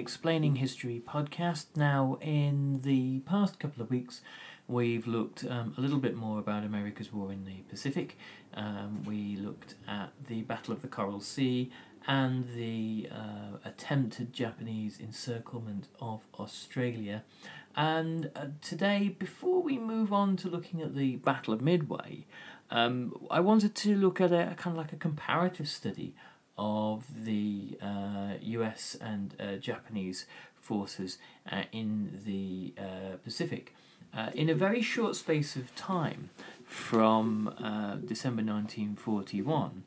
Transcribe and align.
Explaining 0.00 0.56
History 0.56 1.02
podcast. 1.06 1.66
Now, 1.76 2.16
in 2.22 2.80
the 2.80 3.18
past 3.20 3.58
couple 3.58 3.82
of 3.82 3.90
weeks, 3.90 4.22
we've 4.66 5.06
looked 5.06 5.44
um, 5.44 5.74
a 5.76 5.80
little 5.82 5.98
bit 5.98 6.16
more 6.16 6.38
about 6.38 6.64
America's 6.64 7.12
war 7.12 7.30
in 7.30 7.44
the 7.44 7.56
Pacific. 7.68 8.16
Um, 8.54 9.04
we 9.04 9.36
looked 9.36 9.74
at 9.86 10.12
the 10.26 10.40
Battle 10.40 10.72
of 10.72 10.80
the 10.80 10.88
Coral 10.88 11.20
Sea 11.20 11.70
and 12.08 12.48
the 12.56 13.10
uh, 13.12 13.58
attempted 13.62 14.32
Japanese 14.32 14.98
encirclement 14.98 15.88
of 16.00 16.22
Australia. 16.38 17.22
And 17.76 18.30
uh, 18.34 18.46
today, 18.62 19.14
before 19.18 19.62
we 19.62 19.76
move 19.76 20.14
on 20.14 20.38
to 20.38 20.48
looking 20.48 20.80
at 20.80 20.96
the 20.96 21.16
Battle 21.16 21.52
of 21.52 21.60
Midway, 21.60 22.24
um, 22.70 23.14
I 23.30 23.40
wanted 23.40 23.74
to 23.74 23.94
look 23.96 24.18
at 24.18 24.32
a, 24.32 24.54
kind 24.56 24.74
of 24.74 24.78
like 24.78 24.94
a 24.94 24.96
comparative 24.96 25.68
study 25.68 26.14
of 26.60 27.24
the 27.24 27.76
uh, 27.82 28.34
US 28.42 28.96
and 29.00 29.34
uh, 29.40 29.56
Japanese 29.56 30.26
forces 30.60 31.18
uh, 31.50 31.62
in 31.72 32.20
the 32.26 32.74
uh, 32.78 33.16
Pacific. 33.24 33.74
Uh, 34.14 34.28
in 34.34 34.50
a 34.50 34.54
very 34.54 34.82
short 34.82 35.16
space 35.16 35.56
of 35.56 35.74
time, 35.74 36.28
from 36.66 37.48
uh, 37.48 37.94
December 37.96 38.42
1941 38.42 39.84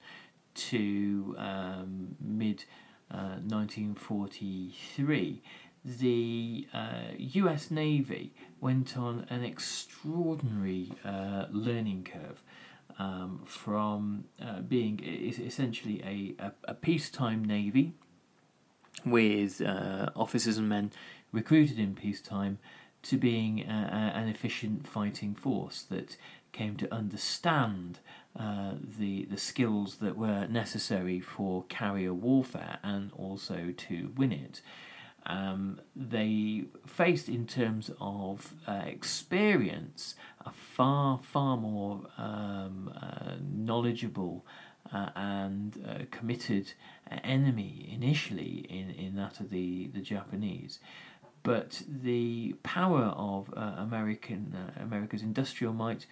to 0.55 1.35
um, 1.37 2.15
mid 2.19 2.65
1943, 3.09 5.41
the 5.85 6.67
US 7.17 7.69
Navy 7.69 8.33
went 8.59 8.97
on 8.97 9.27
an 9.29 9.43
extraordinary 9.43 10.91
learning 11.51 12.07
curve 12.11 12.41
um, 12.99 13.41
from 13.45 14.25
uh, 14.41 14.61
being 14.61 14.99
essentially 15.03 16.01
a, 16.03 16.43
a, 16.43 16.51
a, 16.65 16.73
peacetime 16.73 17.43
navy 17.43 17.93
with 19.05 19.61
uh, 19.61 20.09
officers 20.15 20.57
and 20.57 20.69
men 20.69 20.91
recruited 21.31 21.79
in 21.79 21.95
peacetime 21.95 22.59
to 23.01 23.17
being 23.17 23.61
an 23.61 24.29
efficient 24.29 24.87
fighting 24.87 25.35
force 25.35 25.81
that 25.81 26.15
came 26.53 26.77
to 26.77 26.93
understand 26.93 27.99
uh, 28.39 28.73
the 28.97 29.25
the 29.25 29.37
skills 29.37 29.97
that 29.97 30.17
were 30.17 30.47
necessary 30.47 31.19
for 31.19 31.63
carrier 31.69 32.13
warfare 32.13 32.79
and 32.81 33.11
also 33.13 33.73
to 33.75 34.11
win 34.15 34.31
it. 34.31 34.61
Um, 35.25 35.79
they 35.95 36.65
faced, 36.85 37.29
in 37.29 37.47
terms 37.47 37.89
of 37.99 38.53
uh, 38.67 38.81
experience, 38.85 40.15
a 40.45 40.51
far, 40.51 41.19
far 41.23 41.55
more 41.57 42.01
um, 42.17 42.91
uh, 42.95 43.35
knowledgeable 43.41 44.45
uh, 44.93 45.09
and 45.15 45.83
uh, 45.87 46.03
committed 46.11 46.73
enemy 47.23 47.89
initially 47.93 48.65
in, 48.69 48.89
in 48.91 49.15
that 49.15 49.39
of 49.39 49.49
the, 49.49 49.87
the 49.87 50.01
Japanese. 50.01 50.79
But 51.43 51.81
the 51.87 52.55
power 52.63 53.13
of 53.17 53.53
uh, 53.55 53.75
American 53.77 54.55
uh, 54.55 54.81
America's 54.81 55.21
industrial 55.21 55.73
might, 55.73 56.05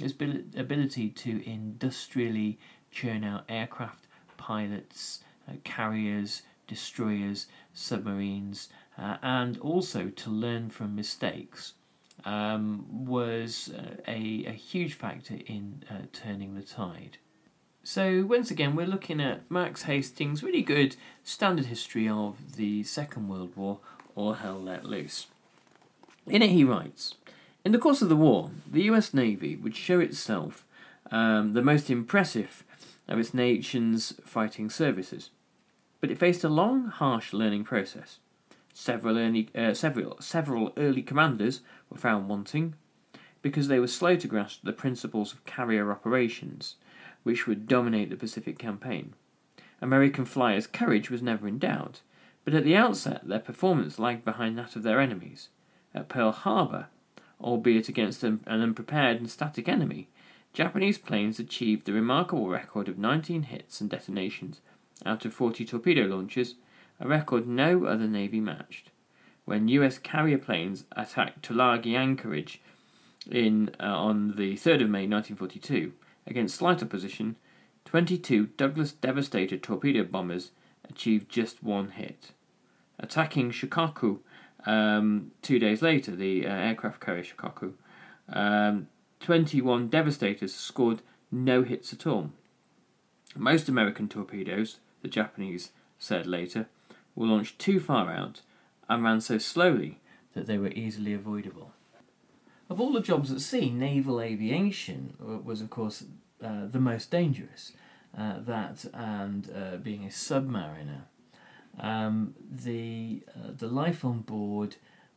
its 0.00 0.12
ability 0.56 1.10
to 1.10 1.48
industrially 1.48 2.58
churn 2.90 3.22
out 3.22 3.44
aircraft, 3.48 4.06
pilots, 4.36 5.20
carriers, 5.62 6.42
destroyers, 6.72 7.46
submarines, 7.74 8.68
uh, 8.96 9.16
and 9.22 9.58
also 9.58 10.08
to 10.08 10.30
learn 10.30 10.70
from 10.70 10.96
mistakes 10.96 11.74
um, 12.24 12.86
was 12.88 13.70
uh, 13.76 13.96
a, 14.08 14.44
a 14.46 14.52
huge 14.52 14.94
factor 14.94 15.38
in 15.46 15.84
uh, 15.90 16.06
turning 16.12 16.54
the 16.54 16.62
tide. 16.62 17.18
So, 17.84 18.24
once 18.24 18.50
again, 18.50 18.76
we're 18.76 18.86
looking 18.86 19.20
at 19.20 19.50
Max 19.50 19.82
Hastings' 19.82 20.42
really 20.42 20.62
good 20.62 20.96
standard 21.24 21.66
history 21.66 22.08
of 22.08 22.56
the 22.56 22.84
Second 22.84 23.28
World 23.28 23.56
War, 23.56 23.80
All 24.14 24.34
Hell 24.34 24.60
Let 24.60 24.84
Loose. 24.84 25.26
In 26.26 26.42
it, 26.42 26.50
he 26.50 26.64
writes 26.64 27.16
In 27.64 27.72
the 27.72 27.78
course 27.78 28.00
of 28.00 28.08
the 28.08 28.16
war, 28.16 28.50
the 28.70 28.84
US 28.84 29.12
Navy 29.12 29.56
would 29.56 29.76
show 29.76 29.98
itself 29.98 30.64
um, 31.10 31.54
the 31.54 31.62
most 31.62 31.90
impressive 31.90 32.64
of 33.08 33.18
its 33.18 33.34
nation's 33.34 34.14
fighting 34.24 34.70
services 34.70 35.30
but 36.02 36.10
it 36.10 36.18
faced 36.18 36.42
a 36.42 36.48
long, 36.48 36.88
harsh 36.88 37.32
learning 37.32 37.62
process. 37.62 38.18
Several 38.74 39.16
early, 39.16 39.48
uh, 39.54 39.72
several, 39.72 40.16
several 40.20 40.72
early 40.76 41.00
commanders 41.00 41.60
were 41.88 41.96
found 41.96 42.28
wanting 42.28 42.74
because 43.40 43.68
they 43.68 43.78
were 43.78 43.86
slow 43.86 44.16
to 44.16 44.26
grasp 44.26 44.60
the 44.64 44.72
principles 44.72 45.32
of 45.32 45.44
carrier 45.44 45.92
operations, 45.92 46.74
which 47.22 47.46
would 47.46 47.68
dominate 47.68 48.10
the 48.10 48.16
Pacific 48.16 48.58
campaign. 48.58 49.14
American 49.80 50.24
flyers' 50.24 50.66
courage 50.66 51.08
was 51.08 51.22
never 51.22 51.46
in 51.46 51.60
doubt, 51.60 52.00
but 52.44 52.54
at 52.54 52.64
the 52.64 52.76
outset 52.76 53.26
their 53.28 53.38
performance 53.38 54.00
lagged 54.00 54.24
behind 54.24 54.58
that 54.58 54.74
of 54.74 54.82
their 54.82 55.00
enemies. 55.00 55.50
At 55.94 56.08
Pearl 56.08 56.32
Harbor, 56.32 56.86
albeit 57.40 57.88
against 57.88 58.24
an 58.24 58.40
unprepared 58.46 59.18
and 59.18 59.30
static 59.30 59.68
enemy, 59.68 60.08
Japanese 60.52 60.98
planes 60.98 61.38
achieved 61.38 61.86
the 61.86 61.92
remarkable 61.92 62.48
record 62.48 62.88
of 62.88 62.98
19 62.98 63.44
hits 63.44 63.80
and 63.80 63.88
detonations 63.88 64.60
out 65.04 65.24
of 65.24 65.34
40 65.34 65.64
torpedo 65.64 66.04
launches, 66.04 66.54
a 67.00 67.08
record 67.08 67.46
no 67.46 67.84
other 67.84 68.06
navy 68.06 68.40
matched. 68.40 68.90
When 69.44 69.68
US 69.68 69.98
carrier 69.98 70.38
planes 70.38 70.84
attacked 70.92 71.42
Tulagi 71.42 71.96
anchorage 71.96 72.60
in 73.30 73.70
uh, 73.80 73.84
on 73.84 74.36
the 74.36 74.54
3rd 74.54 74.82
of 74.84 74.90
May 74.90 75.06
1942 75.06 75.92
against 76.26 76.56
slight 76.56 76.82
opposition, 76.82 77.36
22 77.84 78.46
Douglas 78.56 78.92
Devastator 78.92 79.56
torpedo 79.56 80.04
bombers 80.04 80.52
achieved 80.88 81.28
just 81.28 81.62
one 81.62 81.90
hit. 81.90 82.30
Attacking 82.98 83.50
Shokaku 83.50 84.20
um, 84.64 85.32
two 85.42 85.58
days 85.58 85.82
later, 85.82 86.14
the 86.14 86.46
uh, 86.46 86.50
aircraft 86.50 87.00
carrier 87.00 87.24
Shokaku, 87.24 87.72
um, 88.28 88.88
21 89.20 89.88
Devastators 89.88 90.54
scored 90.54 91.02
no 91.30 91.62
hits 91.62 91.92
at 91.92 92.06
all. 92.06 92.30
Most 93.36 93.68
American 93.68 94.08
torpedoes 94.08 94.78
the 95.02 95.08
Japanese 95.08 95.72
said 95.98 96.26
later, 96.26 96.68
were 97.14 97.26
launched 97.26 97.58
too 97.58 97.78
far 97.78 98.10
out 98.10 98.40
and 98.88 99.04
ran 99.04 99.20
so 99.20 99.38
slowly 99.38 99.98
that 100.34 100.46
they 100.46 100.58
were 100.58 100.68
easily 100.68 101.12
avoidable. 101.12 101.72
Of 102.70 102.80
all 102.80 102.92
the 102.92 103.00
jobs 103.00 103.30
at 103.30 103.40
sea, 103.40 103.70
naval 103.70 104.20
aviation 104.20 105.14
was, 105.44 105.60
of 105.60 105.68
course, 105.68 106.04
uh, 106.42 106.66
the 106.66 106.80
most 106.80 107.10
dangerous. 107.10 107.72
Uh, 108.16 108.40
that 108.40 108.84
and 108.92 109.50
uh, 109.56 109.76
being 109.78 110.04
a 110.04 110.08
submariner. 110.08 111.04
Um, 111.80 112.34
the 112.50 113.22
uh, 113.34 113.52
the 113.56 113.68
life 113.68 114.04
on 114.04 114.20
board 114.20 114.76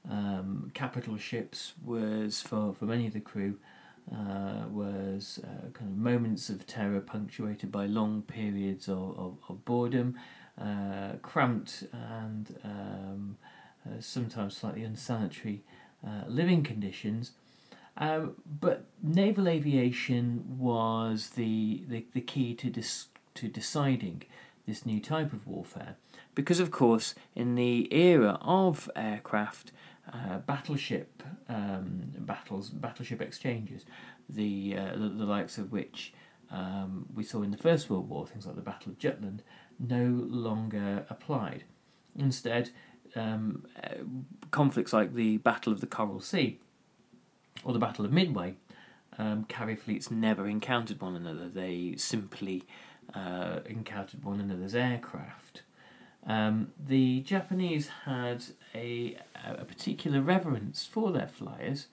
um, 0.10 0.72
capital 0.74 1.18
ships 1.18 1.74
was 1.84 2.42
for, 2.42 2.74
for 2.74 2.86
many 2.86 3.06
of 3.08 3.12
the 3.12 3.20
crew 3.20 3.58
uh, 4.12 4.68
was 4.70 5.40
uh, 5.44 5.70
kind 5.74 5.92
of 5.92 5.98
moments 5.98 6.50
of 6.50 6.68
terror 6.68 7.00
punctuated 7.00 7.72
by 7.72 7.86
long 7.86 8.22
periods 8.22 8.88
of, 8.88 9.18
of, 9.18 9.38
of 9.50 9.66
boredom, 9.66 10.16
uh, 10.62 11.14
cramped 11.22 11.84
and 11.92 12.58
um, 12.64 13.38
uh, 13.86 14.00
sometimes 14.00 14.56
slightly 14.56 14.84
unsanitary 14.84 15.64
uh, 16.06 16.24
living 16.28 16.64
conditions. 16.64 17.32
Um, 17.98 18.36
but 18.46 18.86
naval 19.02 19.48
aviation 19.48 20.44
was 20.60 21.30
the, 21.30 21.84
the, 21.88 22.06
the 22.14 22.22
key 22.22 22.54
to, 22.56 22.70
dis- 22.70 23.08
to 23.36 23.48
deciding 23.48 24.24
this 24.68 24.86
new 24.86 25.00
type 25.00 25.32
of 25.32 25.48
warfare. 25.48 25.96
Because, 26.34 26.60
of 26.60 26.72
course, 26.72 27.16
in 27.36 27.56
the 27.56 27.88
era 27.94 28.38
of 28.42 28.90
aircraft, 28.96 29.72
uh, 30.12 30.38
battleship 30.40 31.24
um, 31.50 32.02
battles, 32.20 32.70
battleship 32.70 33.22
exchanges, 33.22 33.86
the, 34.30 34.76
uh, 34.78 34.92
the, 34.94 35.10
the 35.10 35.26
likes 35.26 35.58
of 35.58 35.72
which 35.72 36.14
um, 36.52 37.06
we 37.14 37.24
saw 37.24 37.42
in 37.42 37.52
the 37.52 37.58
First 37.58 37.90
World 37.90 38.10
War, 38.10 38.28
things 38.28 38.46
like 38.46 38.56
the 38.56 38.62
Battle 38.62 38.92
of 38.92 38.98
Jutland, 38.98 39.44
no 39.80 40.06
longer 40.06 41.06
applied. 41.10 41.64
Instead, 42.18 42.70
um, 43.16 43.66
uh, 43.84 44.04
conflicts 44.52 44.94
like 44.94 45.14
the 45.14 45.38
Battle 45.38 45.74
of 45.74 45.82
the 45.82 45.88
Coral 45.88 46.22
Sea 46.22 46.60
or 47.64 47.74
the 47.74 47.80
Battle 47.80 48.06
of 48.06 48.12
Midway, 48.12 48.56
um, 49.18 49.46
carrier 49.46 49.78
fleets 49.78 50.12
never 50.12 50.48
encountered 50.48 51.02
one 51.02 51.16
another. 51.16 51.48
They 51.48 51.96
simply 51.98 52.64
uh, 53.14 53.60
encountered 53.66 54.24
one 54.24 54.40
another's 54.40 54.76
aircraft. 54.76 55.64
Um, 56.28 56.72
the 56.80 57.22
Japanese 57.22 57.90
had 58.06 58.44
a, 58.74 59.18
a 59.44 59.66
particular 59.66 60.22
reverence 60.22 60.86
for 60.86 61.12
their 61.12 61.28
flyers 61.28 61.88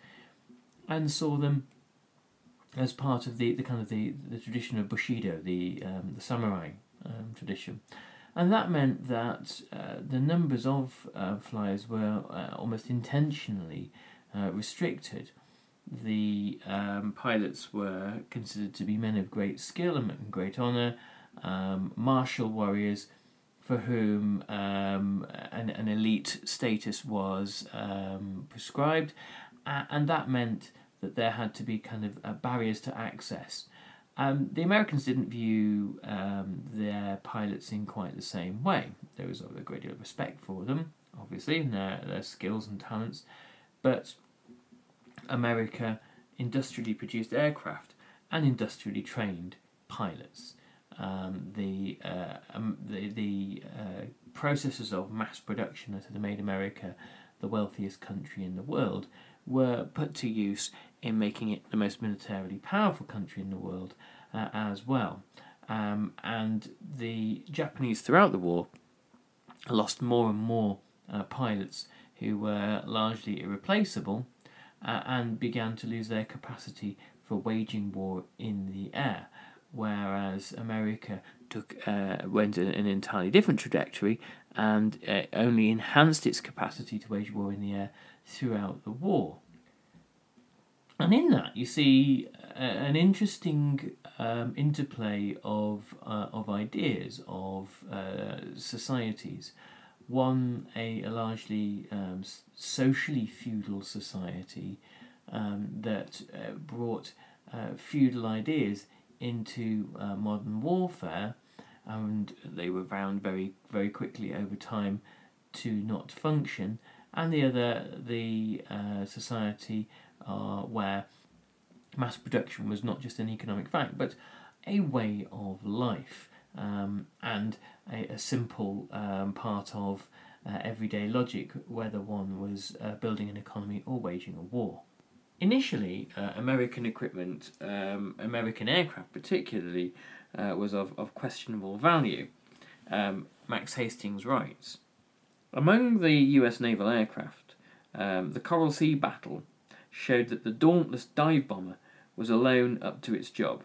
and 0.88 1.10
saw 1.10 1.36
them 1.36 1.66
as 2.76 2.92
part 2.92 3.26
of 3.26 3.36
the, 3.38 3.52
the 3.52 3.62
kind 3.62 3.80
of 3.80 3.88
the, 3.88 4.14
the 4.30 4.38
tradition 4.38 4.78
of 4.78 4.88
Bushido, 4.88 5.38
the, 5.42 5.82
um, 5.84 6.12
the 6.16 6.22
samurai 6.22 6.70
um, 7.04 7.34
tradition. 7.36 7.80
And 8.34 8.50
that 8.50 8.70
meant 8.70 9.08
that 9.08 9.60
uh, 9.72 9.96
the 10.08 10.18
numbers 10.18 10.66
of 10.66 11.06
uh, 11.14 11.36
flyers 11.36 11.88
were 11.88 12.24
uh, 12.30 12.54
almost 12.56 12.88
intentionally 12.88 13.92
uh, 14.34 14.50
restricted. 14.52 15.30
The 16.02 16.58
um, 16.66 17.12
pilots 17.14 17.74
were 17.74 18.20
considered 18.30 18.72
to 18.74 18.84
be 18.84 18.96
men 18.96 19.18
of 19.18 19.30
great 19.30 19.60
skill 19.60 19.96
and 19.96 20.30
great 20.30 20.58
honour, 20.58 20.96
um, 21.42 21.92
martial 21.94 22.48
warriors 22.48 23.08
for 23.64 23.78
whom 23.78 24.44
um, 24.48 25.26
an, 25.52 25.70
an, 25.70 25.88
elite 25.88 26.40
status 26.44 27.04
was 27.04 27.66
um, 27.72 28.46
prescribed, 28.50 29.12
and 29.64 30.08
that 30.08 30.28
meant 30.28 30.72
that 31.00 31.14
there 31.14 31.30
had 31.30 31.54
to 31.54 31.62
be 31.62 31.78
kind 31.78 32.04
of 32.04 32.18
uh, 32.24 32.32
barriers 32.32 32.80
to 32.80 32.98
access. 32.98 33.66
Um, 34.16 34.50
the 34.52 34.62
Americans 34.62 35.04
didn't 35.04 35.30
view 35.30 36.00
um, 36.04 36.62
their 36.72 37.20
pilots 37.22 37.72
in 37.72 37.86
quite 37.86 38.14
the 38.14 38.22
same 38.22 38.62
way. 38.62 38.88
There 39.16 39.26
was 39.26 39.40
a 39.40 39.60
great 39.60 39.82
deal 39.82 39.92
of 39.92 40.00
respect 40.00 40.44
for 40.44 40.64
them, 40.64 40.92
obviously, 41.18 41.58
and 41.60 41.72
their, 41.72 42.02
their 42.06 42.22
skills 42.22 42.66
and 42.66 42.78
talents, 42.78 43.24
but 43.80 44.14
America 45.28 46.00
industrially 46.38 46.94
produced 46.94 47.32
aircraft 47.32 47.94
and 48.30 48.44
industrially 48.46 49.02
trained 49.02 49.56
pilots. 49.88 50.54
Um, 50.98 51.52
the, 51.54 51.98
uh, 52.04 52.36
um, 52.54 52.76
the 52.84 53.08
the 53.08 53.62
uh, 53.78 54.04
processes 54.34 54.92
of 54.92 55.10
mass 55.10 55.40
production 55.40 55.94
that 55.94 56.04
had 56.04 56.20
made 56.20 56.40
America 56.40 56.94
the 57.40 57.48
wealthiest 57.48 58.00
country 58.00 58.44
in 58.44 58.56
the 58.56 58.62
world 58.62 59.06
were 59.46 59.84
put 59.94 60.14
to 60.14 60.28
use 60.28 60.70
in 61.02 61.18
making 61.18 61.50
it 61.50 61.70
the 61.70 61.76
most 61.76 62.00
militarily 62.00 62.58
powerful 62.58 63.04
country 63.06 63.42
in 63.42 63.50
the 63.50 63.56
world 63.56 63.94
uh, 64.32 64.48
as 64.52 64.86
well. 64.86 65.22
Um, 65.68 66.12
and 66.22 66.70
the 66.80 67.44
Japanese 67.50 68.00
throughout 68.02 68.32
the 68.32 68.38
war 68.38 68.68
lost 69.68 70.02
more 70.02 70.30
and 70.30 70.38
more 70.38 70.78
uh, 71.12 71.24
pilots 71.24 71.88
who 72.16 72.38
were 72.38 72.82
largely 72.86 73.42
irreplaceable 73.42 74.26
uh, 74.84 75.02
and 75.06 75.38
began 75.38 75.76
to 75.76 75.86
lose 75.86 76.08
their 76.08 76.24
capacity 76.24 76.96
for 77.24 77.36
waging 77.36 77.92
war 77.92 78.24
in 78.38 78.66
the 78.72 78.96
air. 78.96 79.26
Whereas 79.72 80.52
America 80.52 81.22
took 81.48 81.76
uh, 81.86 82.18
went 82.26 82.58
an 82.58 82.86
entirely 82.86 83.30
different 83.30 83.60
trajectory 83.60 84.20
and 84.54 84.98
uh, 85.08 85.22
only 85.32 85.70
enhanced 85.70 86.26
its 86.26 86.40
capacity 86.40 86.98
to 86.98 87.08
wage 87.08 87.32
war 87.32 87.52
in 87.52 87.60
the 87.60 87.74
air 87.74 87.90
throughout 88.26 88.84
the 88.84 88.90
war. 88.90 89.38
And 90.98 91.12
in 91.12 91.30
that, 91.30 91.56
you 91.56 91.66
see 91.66 92.28
a, 92.54 92.62
an 92.62 92.96
interesting 92.96 93.92
um, 94.18 94.52
interplay 94.56 95.36
of 95.42 95.94
uh, 96.06 96.28
of 96.32 96.48
ideas 96.48 97.22
of 97.26 97.82
uh, 97.90 98.36
societies. 98.56 99.52
One, 100.08 100.66
a, 100.76 101.02
a 101.02 101.10
largely 101.10 101.86
um, 101.90 102.22
socially 102.54 103.26
feudal 103.26 103.82
society 103.82 104.78
um, 105.30 105.68
that 105.80 106.22
uh, 106.34 106.52
brought 106.52 107.12
uh, 107.52 107.74
feudal 107.76 108.26
ideas 108.26 108.86
into 109.22 109.88
uh, 109.98 110.16
modern 110.16 110.60
warfare, 110.60 111.34
and 111.86 112.34
they 112.44 112.68
were 112.70 112.84
found 112.84 113.22
very 113.22 113.52
very 113.70 113.88
quickly 113.88 114.34
over 114.34 114.56
time 114.56 115.00
to 115.52 115.70
not 115.70 116.10
function. 116.12 116.78
And 117.14 117.32
the 117.32 117.44
other, 117.44 117.86
the 117.96 118.62
uh, 118.70 119.04
society 119.04 119.88
uh, 120.26 120.62
where 120.62 121.04
mass 121.96 122.16
production 122.16 122.68
was 122.68 122.82
not 122.82 123.00
just 123.00 123.18
an 123.18 123.28
economic 123.28 123.68
fact, 123.68 123.98
but 123.98 124.14
a 124.66 124.80
way 124.80 125.26
of 125.30 125.64
life 125.64 126.30
um, 126.56 127.06
and 127.22 127.56
a, 127.92 128.04
a 128.06 128.18
simple 128.18 128.88
um, 128.92 129.32
part 129.32 129.74
of 129.74 130.06
uh, 130.46 130.58
everyday 130.62 131.08
logic, 131.08 131.52
whether 131.66 132.00
one 132.00 132.40
was 132.40 132.76
uh, 132.80 132.92
building 132.92 133.28
an 133.28 133.36
economy 133.36 133.82
or 133.86 133.98
waging 133.98 134.36
a 134.36 134.42
war. 134.42 134.82
Initially, 135.42 136.06
uh, 136.16 136.30
American 136.36 136.86
equipment, 136.86 137.50
um, 137.60 138.14
American 138.20 138.68
aircraft 138.68 139.12
particularly, 139.12 139.92
uh, 140.38 140.54
was 140.56 140.72
of, 140.72 140.96
of 140.96 141.16
questionable 141.16 141.76
value. 141.76 142.28
Um, 142.88 143.26
Max 143.48 143.74
Hastings 143.74 144.24
writes 144.24 144.78
Among 145.52 145.98
the 145.98 146.12
US 146.12 146.60
naval 146.60 146.88
aircraft, 146.88 147.56
um, 147.92 148.30
the 148.30 148.38
Coral 148.38 148.70
Sea 148.70 148.94
battle 148.94 149.42
showed 149.90 150.28
that 150.28 150.44
the 150.44 150.52
dauntless 150.52 151.06
dive 151.06 151.48
bomber 151.48 151.76
was 152.14 152.30
alone 152.30 152.78
up 152.80 153.02
to 153.02 153.12
its 153.12 153.28
job, 153.28 153.64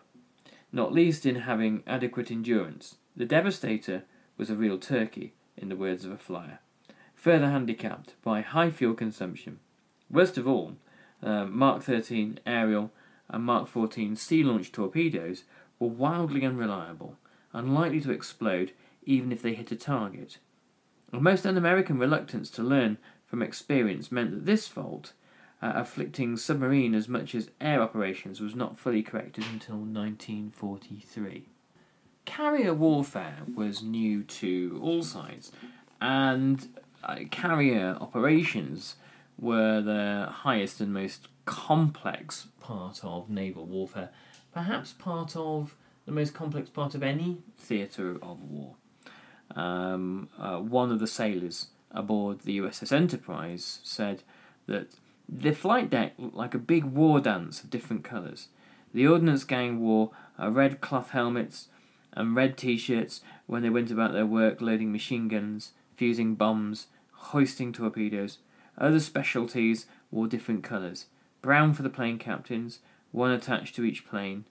not 0.72 0.92
least 0.92 1.28
in 1.28 1.42
having 1.42 1.84
adequate 1.86 2.32
endurance. 2.32 2.96
The 3.16 3.26
Devastator 3.26 4.04
was 4.36 4.50
a 4.50 4.56
real 4.56 4.80
turkey, 4.80 5.34
in 5.56 5.70
the 5.70 5.76
words 5.76 6.06
of 6.06 6.12
a 6.12 6.18
flyer, 6.18 6.58
further 7.14 7.52
handicapped 7.52 8.16
by 8.24 8.42
high 8.42 8.72
fuel 8.72 8.96
consumption. 8.96 9.60
Worst 10.10 10.40
of 10.40 10.48
all, 10.48 10.76
uh, 11.24 11.46
Mark 11.46 11.84
13 11.84 12.40
aerial 12.46 12.92
and 13.30 13.44
Mark 13.44 13.68
14 13.68 14.16
sea 14.16 14.44
launched 14.44 14.74
torpedoes 14.74 15.44
were 15.80 15.88
wildly 15.88 16.46
unreliable, 16.46 17.18
unlikely 17.54 18.02
to 18.02 18.12
explode 18.12 18.72
even 19.04 19.32
if 19.32 19.42
they 19.42 19.54
hit 19.54 19.72
a 19.72 19.76
target. 19.76 20.38
A 21.14 21.20
most 21.20 21.46
un 21.46 21.58
American 21.58 21.98
reluctance 21.98 22.50
to 22.52 22.64
learn 22.64 22.98
from 23.26 23.42
experience 23.42 24.12
meant 24.12 24.32
that 24.32 24.46
this 24.46 24.68
fault 24.68 25.14
uh, 25.62 25.74
afflicting 25.76 26.38
submarine 26.38 26.94
as 26.94 27.08
much 27.08 27.34
as 27.34 27.50
air 27.60 27.82
operations 27.82 28.40
was 28.40 28.56
not 28.56 28.78
fully 28.78 29.02
corrected 29.02 29.46
until 29.52 29.78
1943. 29.78 31.48
Carrier 32.26 32.74
warfare 32.74 33.40
was 33.56 33.82
new 33.82 34.22
to 34.24 34.80
all 34.84 35.02
sides, 35.02 35.52
and 36.02 36.68
uh, 37.04 37.20
carrier 37.32 37.98
operations 38.02 38.98
were 39.40 39.82
the 39.82 40.28
highest 40.32 40.82
and 40.82 40.94
most 40.94 41.28
complex 41.46 42.48
part 42.60 43.02
of 43.04 43.30
naval 43.30 43.66
warfare, 43.66 44.10
perhaps 44.54 44.94
part 44.94 45.36
of 45.36 45.76
the 46.06 46.12
most 46.12 46.34
complex 46.34 46.70
part 46.70 46.96
of 46.96 47.04
any 47.04 47.38
theatre 47.58 48.18
of 48.22 48.42
war. 48.44 48.76
Um, 49.56 50.30
uh, 50.38 50.58
one 50.58 50.92
of 50.92 51.00
the 51.00 51.08
sailors 51.08 51.68
aboard 51.92 52.42
the 52.42 52.60
USS 52.60 52.92
Enterprise 52.92 53.80
said 53.84 54.24
that 54.68 54.88
the 55.30 55.52
flight 55.52 55.90
deck 55.90 56.14
looked 56.18 56.36
like 56.36 56.54
a 56.54 56.60
big 56.60 56.86
war 56.86 57.20
dance 57.20 57.64
of 57.64 57.70
different 57.70 58.04
colours. 58.04 58.48
The 58.94 59.08
Ordnance 59.08 59.44
Gang 59.44 59.80
wore 59.80 60.12
uh, 60.40 60.50
red 60.50 60.82
cloth 60.82 61.12
helmets 61.12 61.68
and 62.14 62.36
red 62.36 62.58
t 62.58 62.78
shirts 62.78 63.22
when 63.46 63.62
they 63.62 63.70
went 63.70 63.92
about 63.92 64.14
their 64.14 64.26
work 64.26 64.62
loading 64.62 64.92
machine 64.92 65.28
guns, 65.28 65.74
fusing 65.96 66.36
bombs, 66.36 66.88
hoisting 67.12 67.74
torpedoes. 67.74 68.40
Other 68.78 69.00
specialties 69.00 69.88
wore 70.12 70.28
different 70.28 70.64
colours 70.64 71.06
brown 71.42 71.74
for 71.74 71.84
the 71.84 71.90
plane 71.90 72.18
captains, 72.18 72.80
one 73.12 73.32
attached 73.32 73.76
to 73.76 73.86
each 73.86 74.06
plane, 74.06 74.44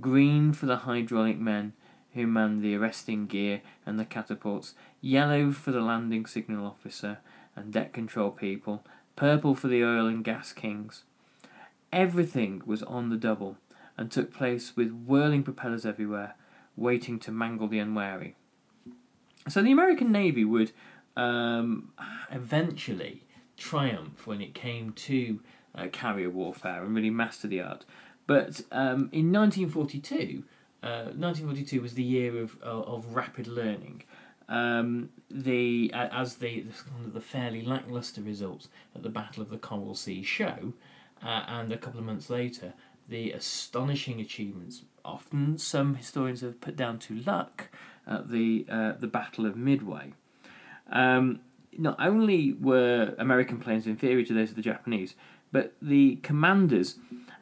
green 0.00 0.52
for 0.52 0.66
the 0.66 0.78
hydraulic 0.78 1.38
men 1.38 1.72
who 2.14 2.26
manned 2.26 2.62
the 2.62 2.74
arresting 2.74 3.26
gear 3.26 3.62
and 3.86 3.98
the 3.98 4.04
catapults, 4.04 4.74
yellow 5.00 5.52
for 5.52 5.70
the 5.70 5.80
landing 5.80 6.26
signal 6.26 6.66
officer 6.66 7.18
and 7.54 7.72
deck 7.72 7.92
control 7.92 8.30
people, 8.30 8.84
purple 9.16 9.54
for 9.54 9.68
the 9.68 9.84
oil 9.84 10.06
and 10.06 10.24
gas 10.24 10.52
kings. 10.52 11.04
Everything 11.92 12.62
was 12.66 12.82
on 12.82 13.10
the 13.10 13.16
double 13.16 13.56
and 13.96 14.10
took 14.10 14.32
place 14.32 14.76
with 14.76 14.90
whirling 15.06 15.42
propellers 15.42 15.86
everywhere, 15.86 16.34
waiting 16.76 17.18
to 17.20 17.30
mangle 17.30 17.68
the 17.68 17.78
unwary. 17.78 18.34
So 19.48 19.62
the 19.62 19.72
American 19.72 20.10
Navy 20.10 20.44
would 20.44 20.72
um, 21.16 21.92
eventually 22.30 23.24
triumph 23.60 24.26
when 24.26 24.40
it 24.40 24.54
came 24.54 24.92
to 24.92 25.38
uh, 25.74 25.86
carrier 25.92 26.30
warfare 26.30 26.82
and 26.82 26.94
really 26.94 27.10
master 27.10 27.46
the 27.46 27.60
art. 27.60 27.84
But 28.26 28.62
um, 28.72 29.08
in 29.12 29.30
1942, 29.32 30.42
uh, 30.82 31.12
1942 31.14 31.80
was 31.80 31.94
the 31.94 32.02
year 32.02 32.40
of, 32.42 32.60
of, 32.62 32.84
of 32.88 33.14
rapid 33.14 33.46
learning. 33.46 34.02
Um, 34.48 35.10
the 35.30 35.92
uh, 35.94 36.08
as 36.10 36.36
the 36.36 36.62
the, 36.62 37.10
the 37.12 37.20
fairly 37.20 37.62
lackluster 37.62 38.20
results 38.20 38.68
at 38.96 39.04
the 39.04 39.08
Battle 39.08 39.44
of 39.44 39.50
the 39.50 39.58
Coral 39.58 39.94
Sea 39.94 40.24
show, 40.24 40.72
uh, 41.22 41.44
and 41.46 41.70
a 41.70 41.76
couple 41.76 42.00
of 42.00 42.06
months 42.06 42.30
later, 42.30 42.72
the 43.08 43.30
astonishing 43.30 44.20
achievements, 44.20 44.82
often 45.04 45.56
some 45.56 45.94
historians 45.94 46.40
have 46.40 46.60
put 46.60 46.74
down 46.74 46.98
to 46.98 47.14
luck, 47.14 47.68
at 48.06 48.30
the 48.30 48.66
uh, 48.68 48.92
the 48.98 49.06
Battle 49.06 49.46
of 49.46 49.56
Midway. 49.56 50.12
Um, 50.90 51.40
not 51.78 51.96
only 52.00 52.52
were 52.52 53.14
American 53.18 53.58
planes 53.58 53.86
inferior 53.86 54.24
to 54.24 54.34
those 54.34 54.50
of 54.50 54.56
the 54.56 54.62
Japanese, 54.62 55.14
but 55.52 55.74
the 55.82 56.16
commanders 56.16 56.96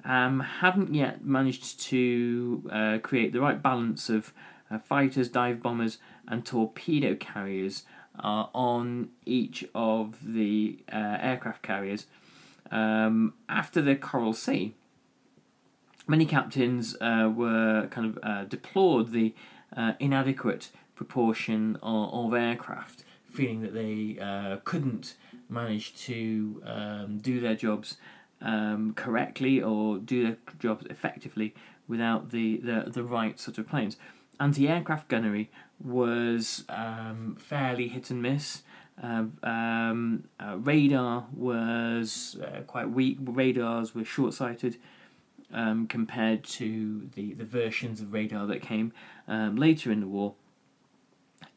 um, 0.04 0.40
hadn't 0.40 0.94
yet 0.94 1.24
managed 1.24 1.80
to 1.80 2.68
uh, 2.72 2.98
create 3.02 3.32
the 3.32 3.40
right 3.40 3.62
balance 3.62 4.08
of 4.08 4.32
uh, 4.70 4.78
fighters, 4.78 5.28
dive 5.28 5.62
bombers, 5.62 5.98
and 6.26 6.44
torpedo 6.44 7.14
carriers 7.14 7.84
uh, 8.18 8.46
on 8.54 9.08
each 9.24 9.64
of 9.74 10.16
the 10.34 10.78
uh, 10.92 11.16
aircraft 11.20 11.62
carriers. 11.62 12.06
Um, 12.70 13.34
after 13.48 13.80
the 13.80 13.96
Coral 13.96 14.34
Sea, 14.34 14.74
many 16.06 16.26
captains 16.26 16.96
uh, 17.00 17.30
were 17.34 17.88
kind 17.90 18.06
of 18.06 18.18
uh, 18.22 18.44
deplored 18.44 19.12
the 19.12 19.34
inadequate 20.00 20.70
proportion 20.94 21.76
of, 21.82 22.32
of, 22.32 22.34
aircraft, 22.34 23.04
feeling 23.30 23.62
that 23.62 23.74
they 23.74 24.18
couldn't 24.64 25.14
manage 25.48 25.96
to 25.96 26.62
um, 26.66 27.18
do 27.18 27.40
their 27.40 27.54
jobs 27.54 27.96
um, 28.40 28.94
correctly 28.94 29.60
or 29.62 29.98
do 29.98 30.22
their 30.22 30.36
jobs 30.58 30.86
effectively 30.90 31.54
without 31.86 32.30
the, 32.30 32.58
the, 32.58 32.90
the 32.90 33.02
right 33.02 33.38
sort 33.40 33.58
of 33.58 33.68
planes. 33.68 33.96
Anti 34.38 34.68
aircraft 34.68 35.08
gunnery 35.08 35.50
was 35.82 36.64
um, 36.68 37.36
fairly 37.38 37.88
hit 37.88 38.10
and 38.10 38.22
miss. 38.22 38.62
Uh, 39.02 39.24
um, 39.42 40.24
uh, 40.40 40.56
radar 40.58 41.26
was 41.32 42.36
uh, 42.42 42.60
quite 42.66 42.90
weak. 42.90 43.16
Radars 43.20 43.94
were 43.94 44.04
short 44.04 44.34
sighted 44.34 44.76
um, 45.52 45.86
compared 45.86 46.44
to 46.44 47.08
the, 47.14 47.32
the 47.34 47.44
versions 47.44 48.00
of 48.00 48.12
radar 48.12 48.46
that 48.46 48.60
came 48.60 48.92
um, 49.26 49.56
later 49.56 49.90
in 49.90 50.00
the 50.00 50.06
war. 50.06 50.34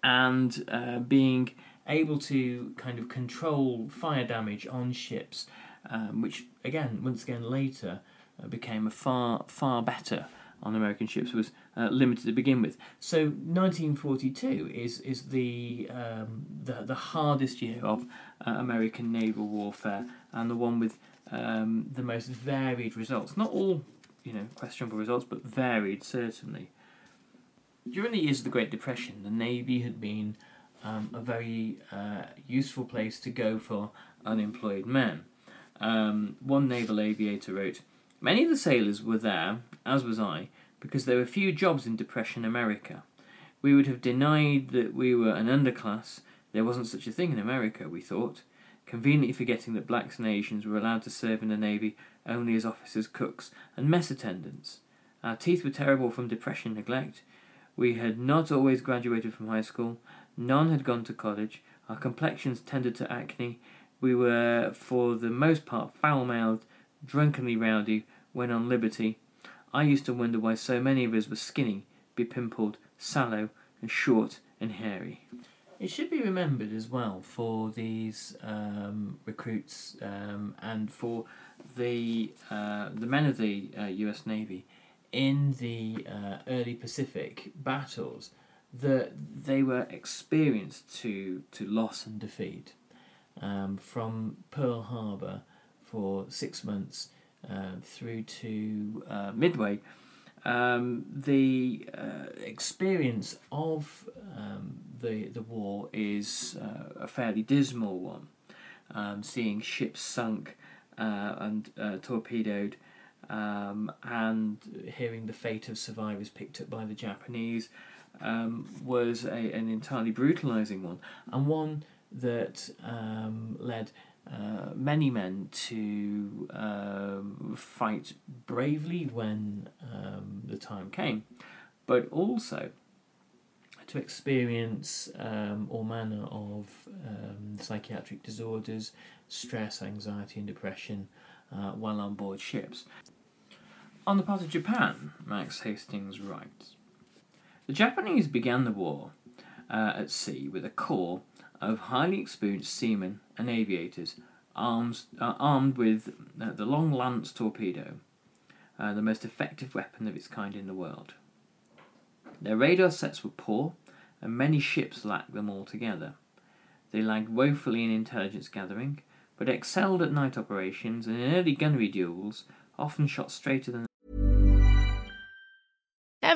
And 0.04 0.64
uh, 0.68 1.00
being 1.00 1.52
able 1.88 2.18
to 2.20 2.74
kind 2.78 3.00
of 3.00 3.10
control 3.10 3.90
fire 3.90 4.26
damage 4.26 4.68
on 4.68 4.92
ships 4.92 5.48
um, 5.90 6.22
which 6.22 6.46
again, 6.64 7.02
once 7.04 7.24
again 7.24 7.44
later 7.44 8.02
uh, 8.42 8.48
became 8.48 8.88
a 8.88 8.92
far 8.92 9.46
far 9.48 9.82
better 9.82 10.26
on 10.64 10.76
American 10.76 11.08
ships 11.08 11.34
was 11.34 11.52
uh, 11.76 11.90
limited 11.90 12.26
to 12.26 12.32
begin 12.32 12.62
with. 12.62 12.78
So 13.00 13.26
1942 13.26 14.72
is 14.74 15.00
is 15.00 15.24
the 15.30 15.90
um, 15.92 16.46
the, 16.64 16.84
the 16.84 16.96
hardest 16.96 17.62
year 17.62 17.84
of 17.84 18.06
uh, 18.46 18.52
American 18.52 19.12
naval 19.12 19.48
warfare 19.48 20.06
and 20.32 20.50
the 20.50 20.56
one 20.56 20.80
with 20.80 21.00
um, 21.32 21.88
the 21.92 22.04
most 22.04 22.28
varied 22.28 22.96
results. 22.96 23.36
Not 23.36 23.50
all 23.50 23.84
you 24.24 24.34
know 24.34 24.48
questionable 24.56 24.98
results, 24.98 25.26
but 25.28 25.44
varied 25.44 26.04
certainly. 26.04 26.70
During 27.90 28.12
the 28.12 28.20
years 28.20 28.40
of 28.40 28.44
the 28.44 28.52
Great 28.52 28.70
Depression, 28.70 29.24
the 29.24 29.32
Navy 29.32 29.82
had 29.82 30.00
been 30.00 30.36
um, 30.84 31.10
a 31.14 31.20
very 31.20 31.80
uh, 31.92 32.24
useful 32.48 32.86
place 32.86 33.20
to 33.22 33.32
go 33.32 33.58
for 33.58 33.92
unemployed 34.26 34.86
men. 34.86 35.26
Um, 35.80 36.38
one 36.40 36.68
naval 36.68 37.00
aviator 37.00 37.54
wrote, 37.54 37.82
Many 38.20 38.44
of 38.44 38.52
the 38.52 38.58
sailors 38.58 39.02
were 39.02 39.18
there, 39.18 39.60
as 39.84 40.04
was 40.04 40.20
I, 40.20 40.50
because 40.80 41.06
there 41.06 41.18
were 41.18 41.26
few 41.26 41.52
jobs 41.52 41.88
in 41.88 41.96
Depression 41.96 42.46
America. 42.46 43.02
We 43.64 43.74
would 43.74 43.88
have 43.88 44.02
denied 44.02 44.70
that 44.70 44.94
we 44.94 45.16
were 45.16 45.34
an 45.34 45.48
underclass. 45.48 46.20
There 46.52 46.64
wasn't 46.64 46.88
such 46.88 47.08
a 47.08 47.12
thing 47.12 47.32
in 47.32 47.40
America, 47.40 47.90
we 47.90 48.02
thought, 48.02 48.44
conveniently 48.86 49.34
forgetting 49.34 49.74
that 49.74 49.88
blacks 49.88 50.20
and 50.20 50.28
Asians 50.28 50.68
were 50.68 50.78
allowed 50.78 51.02
to 51.04 51.10
serve 51.10 51.42
in 51.42 51.50
the 51.50 51.58
Navy 51.58 51.98
only 52.28 52.56
as 52.56 52.66
officers, 52.66 53.08
cooks, 53.08 53.50
and 53.76 53.90
mess 53.90 54.12
attendants. 54.12 54.82
Our 55.24 55.36
teeth 55.36 55.64
were 55.64 55.72
terrible 55.72 56.12
from 56.12 56.28
depression 56.28 56.76
neglect. 56.76 57.24
We 57.82 57.96
had 57.96 58.20
not 58.20 58.52
always 58.52 58.80
graduated 58.80 59.34
from 59.34 59.48
high 59.48 59.62
school. 59.62 59.98
None 60.38 60.70
had 60.70 60.84
gone 60.84 61.04
to 61.06 61.14
college. 61.14 61.64
Our 61.90 61.96
complexions 61.96 62.60
tended 62.60 62.94
to 62.98 63.12
acne. 63.12 63.60
We 64.00 64.14
were, 64.14 64.70
for 64.72 65.16
the 65.16 65.32
most 65.32 65.66
part, 65.66 65.96
foul 65.96 66.24
mouthed, 66.26 66.64
drunkenly 67.04 67.56
rowdy 67.56 68.06
when 68.34 68.52
on 68.52 68.70
liberty. 68.70 69.18
I 69.74 69.82
used 69.82 70.06
to 70.06 70.14
wonder 70.14 70.38
why 70.38 70.54
so 70.54 70.80
many 70.80 71.06
of 71.06 71.16
us 71.16 71.28
were 71.28 71.36
skinny, 71.36 71.88
bepimpled, 72.16 72.78
sallow, 73.00 73.50
and 73.82 73.90
short 73.90 74.42
and 74.60 74.74
hairy. 74.74 75.22
It 75.80 75.90
should 75.90 76.12
be 76.12 76.22
remembered 76.22 76.72
as 76.72 76.88
well 76.88 77.20
for 77.22 77.72
these 77.72 78.38
um, 78.44 79.18
recruits 79.26 79.98
um, 80.04 80.54
and 80.62 80.92
for 80.92 81.26
the 81.76 82.32
uh, 82.52 82.90
the 82.94 83.08
men 83.08 83.26
of 83.26 83.38
the 83.38 83.72
uh, 83.76 83.86
U.S. 83.86 84.28
Navy 84.28 84.66
in 85.12 85.54
the 85.60 86.08
uh, 86.10 86.38
early 86.48 86.74
Pacific 86.74 87.52
battles 87.56 88.32
that 88.74 89.12
they 89.46 89.64
were 89.64 89.88
experienced 89.90 90.96
to 91.02 91.44
to 91.52 91.66
loss 91.66 92.06
and 92.06 92.20
defeat 92.20 92.74
um, 93.42 93.78
from 93.78 94.38
Pearl 94.50 94.82
Harbor 94.84 95.42
for 95.82 96.26
six 96.30 96.64
months 96.64 97.10
uh, 97.50 97.74
through 97.82 98.24
to 98.24 99.04
uh, 99.10 99.32
Midway. 99.34 99.80
Um, 100.44 101.06
the 101.14 101.88
uh, 101.96 102.32
experience 102.44 103.38
of 103.52 104.10
um, 104.36 104.80
the 105.02 105.28
the 105.28 105.42
war 105.42 105.90
is 105.94 106.58
uh, 106.62 107.04
a 107.04 107.08
fairly 107.08 107.44
dismal 107.44 108.00
one. 108.00 108.28
Um, 108.94 109.24
seeing 109.24 109.62
ships 109.62 110.02
sunk 110.02 110.58
uh, 110.98 111.36
and 111.38 111.70
uh, 111.80 111.98
torpedoed, 112.02 112.76
um, 113.32 113.92
and 114.04 114.58
hearing 114.98 115.26
the 115.26 115.34
fate 115.34 115.70
of 115.70 115.78
survivors 115.78 116.30
picked 116.30 116.60
up 116.60 116.70
by 116.70 116.86
the 116.86 116.94
Japanese 116.94 117.70
um, 118.20 118.68
was 118.84 119.24
a, 119.24 119.30
an 119.30 119.70
entirely 119.70 120.12
brutalizing 120.12 120.84
one, 120.84 121.00
and 121.32 121.48
one 121.48 121.84
that 122.12 122.70
um, 122.84 123.56
led 123.58 123.92
uh, 124.30 124.72
many 124.76 125.10
men 125.10 125.48
to 125.52 126.48
um, 126.52 127.56
fight 127.58 128.14
bravely 128.46 129.06
when 129.06 129.70
um, 129.82 130.42
the 130.46 130.58
time 130.58 130.92
came, 130.92 131.24
but 131.88 132.08
also 132.12 132.70
to 133.88 133.98
experience 133.98 135.10
um, 135.18 135.68
all 135.70 135.84
manner 135.84 136.26
of 136.26 136.68
um, 137.08 137.58
psychiatric 137.60 138.24
disorders, 138.24 138.92
stress, 139.30 139.82
anxiety, 139.82 140.40
and 140.40 140.48
depression 140.48 141.08
uh, 141.54 141.72
while 141.72 142.00
on 142.00 142.14
board 142.14 142.40
ships. 142.40 142.86
On 144.08 144.18
the 144.18 144.24
part 144.24 144.42
of 144.42 144.50
Japan, 144.50 145.12
Max 145.24 145.62
Hastings 145.62 146.20
writes 146.20 146.76
The 147.68 147.74
Japanese 147.74 148.28
began 148.28 148.66
the 148.66 148.72
war 148.72 149.12
uh, 149.70 149.94
at 149.96 150.10
sea 150.10 150.48
with 150.48 150.66
a 150.66 150.70
corps 150.70 151.22
of 151.62 151.78
highly 151.78 152.20
experienced 152.20 152.74
seamen 152.74 153.20
and 153.38 153.48
aviators 153.48 154.16
arms, 154.56 155.06
uh, 155.20 155.36
armed 155.40 155.78
with 155.78 156.14
uh, 156.42 156.52
the 156.52 156.66
long 156.66 156.92
lance 156.92 157.32
torpedo, 157.32 157.94
uh, 158.80 158.92
the 158.94 159.04
most 159.04 159.24
effective 159.24 159.76
weapon 159.76 160.08
of 160.08 160.16
its 160.16 160.28
kind 160.28 160.56
in 160.56 160.66
the 160.66 160.74
world. 160.74 161.14
Their 162.42 162.58
radar 162.58 162.90
sets 162.90 163.24
were 163.24 163.30
poor, 163.30 163.74
and 164.20 164.36
many 164.36 164.60
ships 164.60 165.06
lacked 165.06 165.34
them 165.34 165.48
altogether. 165.48 166.16
They 166.92 167.04
lagged 167.04 167.30
woefully 167.30 167.84
in 167.84 167.92
intelligence 167.92 168.50
gathering, 168.50 169.04
but 169.38 169.48
excelled 169.48 170.02
at 170.02 170.12
night 170.12 170.40
operations 170.40 171.06
and 171.06 171.20
in 171.20 171.36
early 171.36 171.54
gunnery 171.54 171.88
duels 171.88 172.46
often 172.80 173.06
shot 173.06 173.32
straighter 173.32 173.72
than. 173.72 173.86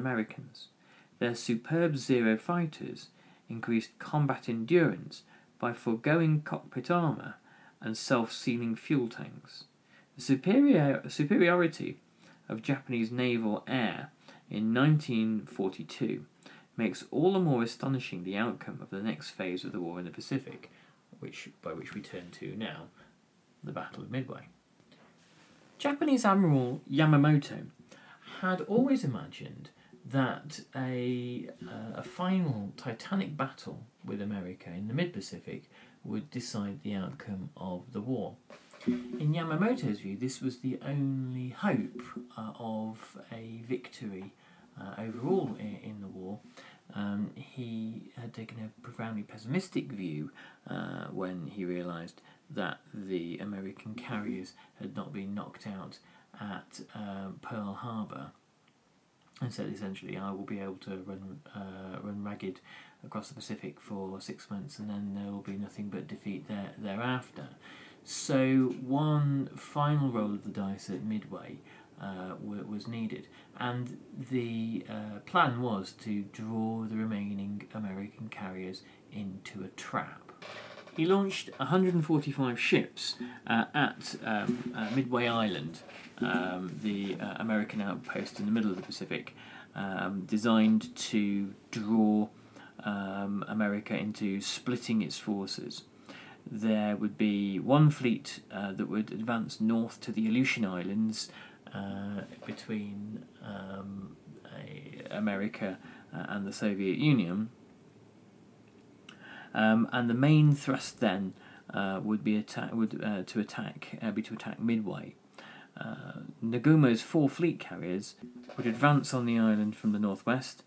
Americans. 0.00 0.68
Their 1.18 1.34
superb 1.34 1.96
Zero 1.96 2.36
fighters 2.36 3.08
increased 3.48 3.98
combat 3.98 4.48
endurance 4.48 5.22
by 5.58 5.72
foregoing 5.72 6.42
cockpit 6.42 6.90
armour 6.90 7.34
and 7.80 7.96
self-sealing 7.96 8.76
fuel 8.76 9.08
tanks. 9.08 9.64
The 10.16 10.22
superior, 10.22 11.02
superiority 11.08 11.98
of 12.48 12.62
Japanese 12.62 13.10
naval 13.10 13.62
air 13.66 14.10
in 14.50 14.74
1942 14.74 16.24
makes 16.76 17.04
all 17.10 17.34
the 17.34 17.38
more 17.38 17.62
astonishing 17.62 18.24
the 18.24 18.36
outcome 18.36 18.78
of 18.80 18.90
the 18.90 19.02
next 19.02 19.30
phase 19.30 19.64
of 19.64 19.72
the 19.72 19.80
war 19.80 19.98
in 19.98 20.06
the 20.06 20.10
Pacific, 20.10 20.70
which 21.18 21.50
by 21.62 21.72
which 21.72 21.94
we 21.94 22.00
turn 22.00 22.30
to 22.32 22.56
now, 22.56 22.84
the 23.62 23.72
Battle 23.72 24.02
of 24.02 24.10
Midway. 24.10 24.48
Japanese 25.78 26.24
Admiral 26.24 26.80
Yamamoto 26.90 27.66
had 28.40 28.62
always 28.62 29.04
imagined 29.04 29.70
that 30.06 30.60
a, 30.74 31.48
uh, 31.66 31.96
a 31.96 32.02
final 32.02 32.72
titanic 32.76 33.36
battle 33.36 33.84
with 34.04 34.22
America 34.22 34.70
in 34.70 34.88
the 34.88 34.94
mid 34.94 35.12
Pacific 35.12 35.64
would 36.04 36.30
decide 36.30 36.82
the 36.82 36.94
outcome 36.94 37.50
of 37.56 37.92
the 37.92 38.00
war. 38.00 38.36
In 38.86 39.34
Yamamoto's 39.34 40.00
view, 40.00 40.16
this 40.16 40.40
was 40.40 40.58
the 40.58 40.78
only 40.86 41.50
hope 41.50 42.02
uh, 42.38 42.52
of 42.58 43.18
a 43.30 43.60
victory 43.62 44.32
uh, 44.80 44.94
overall 44.98 45.54
in, 45.58 45.78
in, 45.82 46.00
the 46.00 46.06
war. 46.06 46.38
Um, 46.94 47.30
he 47.34 48.10
had 48.18 48.32
taken 48.32 48.58
a 48.58 48.80
profoundly 48.82 49.22
pessimistic 49.22 49.92
view 49.92 50.30
uh, 50.66 51.08
when 51.12 51.46
he 51.46 51.66
realised 51.66 52.22
that 52.48 52.78
the 52.94 53.38
American 53.38 53.94
carriers 53.94 54.54
had 54.80 54.96
not 54.96 55.12
been 55.12 55.34
knocked 55.34 55.66
out 55.66 55.98
at 56.40 56.80
um, 56.94 57.38
Pearl 57.42 57.74
Harbor 57.74 58.32
and 59.40 59.52
said 59.52 59.72
essentially 59.72 60.16
I 60.16 60.30
will 60.30 60.44
be 60.44 60.60
able 60.60 60.76
to 60.76 60.96
run 61.06 61.40
uh, 61.54 61.98
run 62.02 62.22
ragged 62.22 62.60
across 63.04 63.28
the 63.28 63.34
Pacific 63.34 63.80
for 63.80 64.20
six 64.20 64.50
months, 64.50 64.78
and 64.78 64.90
then 64.90 65.14
there 65.14 65.32
will 65.32 65.42
be 65.42 65.52
nothing 65.52 65.88
but 65.88 66.06
defeat 66.06 66.46
there 66.48 66.72
thereafter. 66.78 67.48
So 68.04 68.74
one 68.86 69.50
final 69.56 70.10
roll 70.10 70.32
of 70.34 70.44
the 70.44 70.50
dice 70.50 70.90
at 70.90 71.02
Midway 71.02 71.58
uh, 72.00 72.34
was 72.42 72.88
needed, 72.88 73.28
and 73.58 73.98
the 74.30 74.84
uh, 74.88 75.18
plan 75.26 75.60
was 75.60 75.92
to 76.02 76.22
draw 76.32 76.84
the 76.84 76.96
remaining 76.96 77.62
American 77.74 78.28
carriers 78.28 78.82
into 79.12 79.64
a 79.64 79.68
trap. 79.68 80.29
He 81.00 81.06
launched 81.06 81.48
145 81.56 82.60
ships 82.60 83.14
uh, 83.46 83.64
at 83.72 84.16
um, 84.22 84.74
uh, 84.76 84.90
Midway 84.94 85.28
Island, 85.28 85.80
um, 86.18 86.78
the 86.82 87.16
uh, 87.18 87.36
American 87.38 87.80
outpost 87.80 88.38
in 88.38 88.44
the 88.44 88.52
middle 88.52 88.70
of 88.70 88.76
the 88.76 88.82
Pacific, 88.82 89.34
um, 89.74 90.26
designed 90.26 90.94
to 90.94 91.54
draw 91.70 92.28
um, 92.84 93.46
America 93.48 93.96
into 93.96 94.42
splitting 94.42 95.00
its 95.00 95.16
forces. 95.16 95.84
There 96.46 96.96
would 96.96 97.16
be 97.16 97.58
one 97.58 97.88
fleet 97.88 98.40
uh, 98.52 98.72
that 98.72 98.90
would 98.90 99.10
advance 99.10 99.58
north 99.58 100.02
to 100.02 100.12
the 100.12 100.26
Aleutian 100.26 100.66
Islands 100.66 101.30
uh, 101.74 102.24
between 102.44 103.24
um, 103.42 104.18
America 105.10 105.78
uh, 106.14 106.26
and 106.28 106.46
the 106.46 106.52
Soviet 106.52 106.98
Union. 106.98 107.48
Um, 109.54 109.88
and 109.92 110.08
the 110.08 110.14
main 110.14 110.54
thrust 110.54 111.00
then 111.00 111.34
uh, 111.72 112.00
would 112.02 112.24
be 112.24 112.36
attack 112.36 112.72
would 112.72 113.02
uh, 113.02 113.22
to 113.26 113.40
attack 113.40 113.98
uh, 114.02 114.10
be 114.10 114.22
to 114.22 114.34
attack 114.34 114.60
Midway. 114.60 115.14
Uh, 115.76 116.20
Nagumo's 116.44 117.02
four 117.02 117.28
fleet 117.28 117.58
carriers 117.58 118.16
would 118.56 118.66
advance 118.66 119.14
on 119.14 119.24
the 119.24 119.38
island 119.38 119.76
from 119.76 119.92
the 119.92 119.98
northwest, 119.98 120.62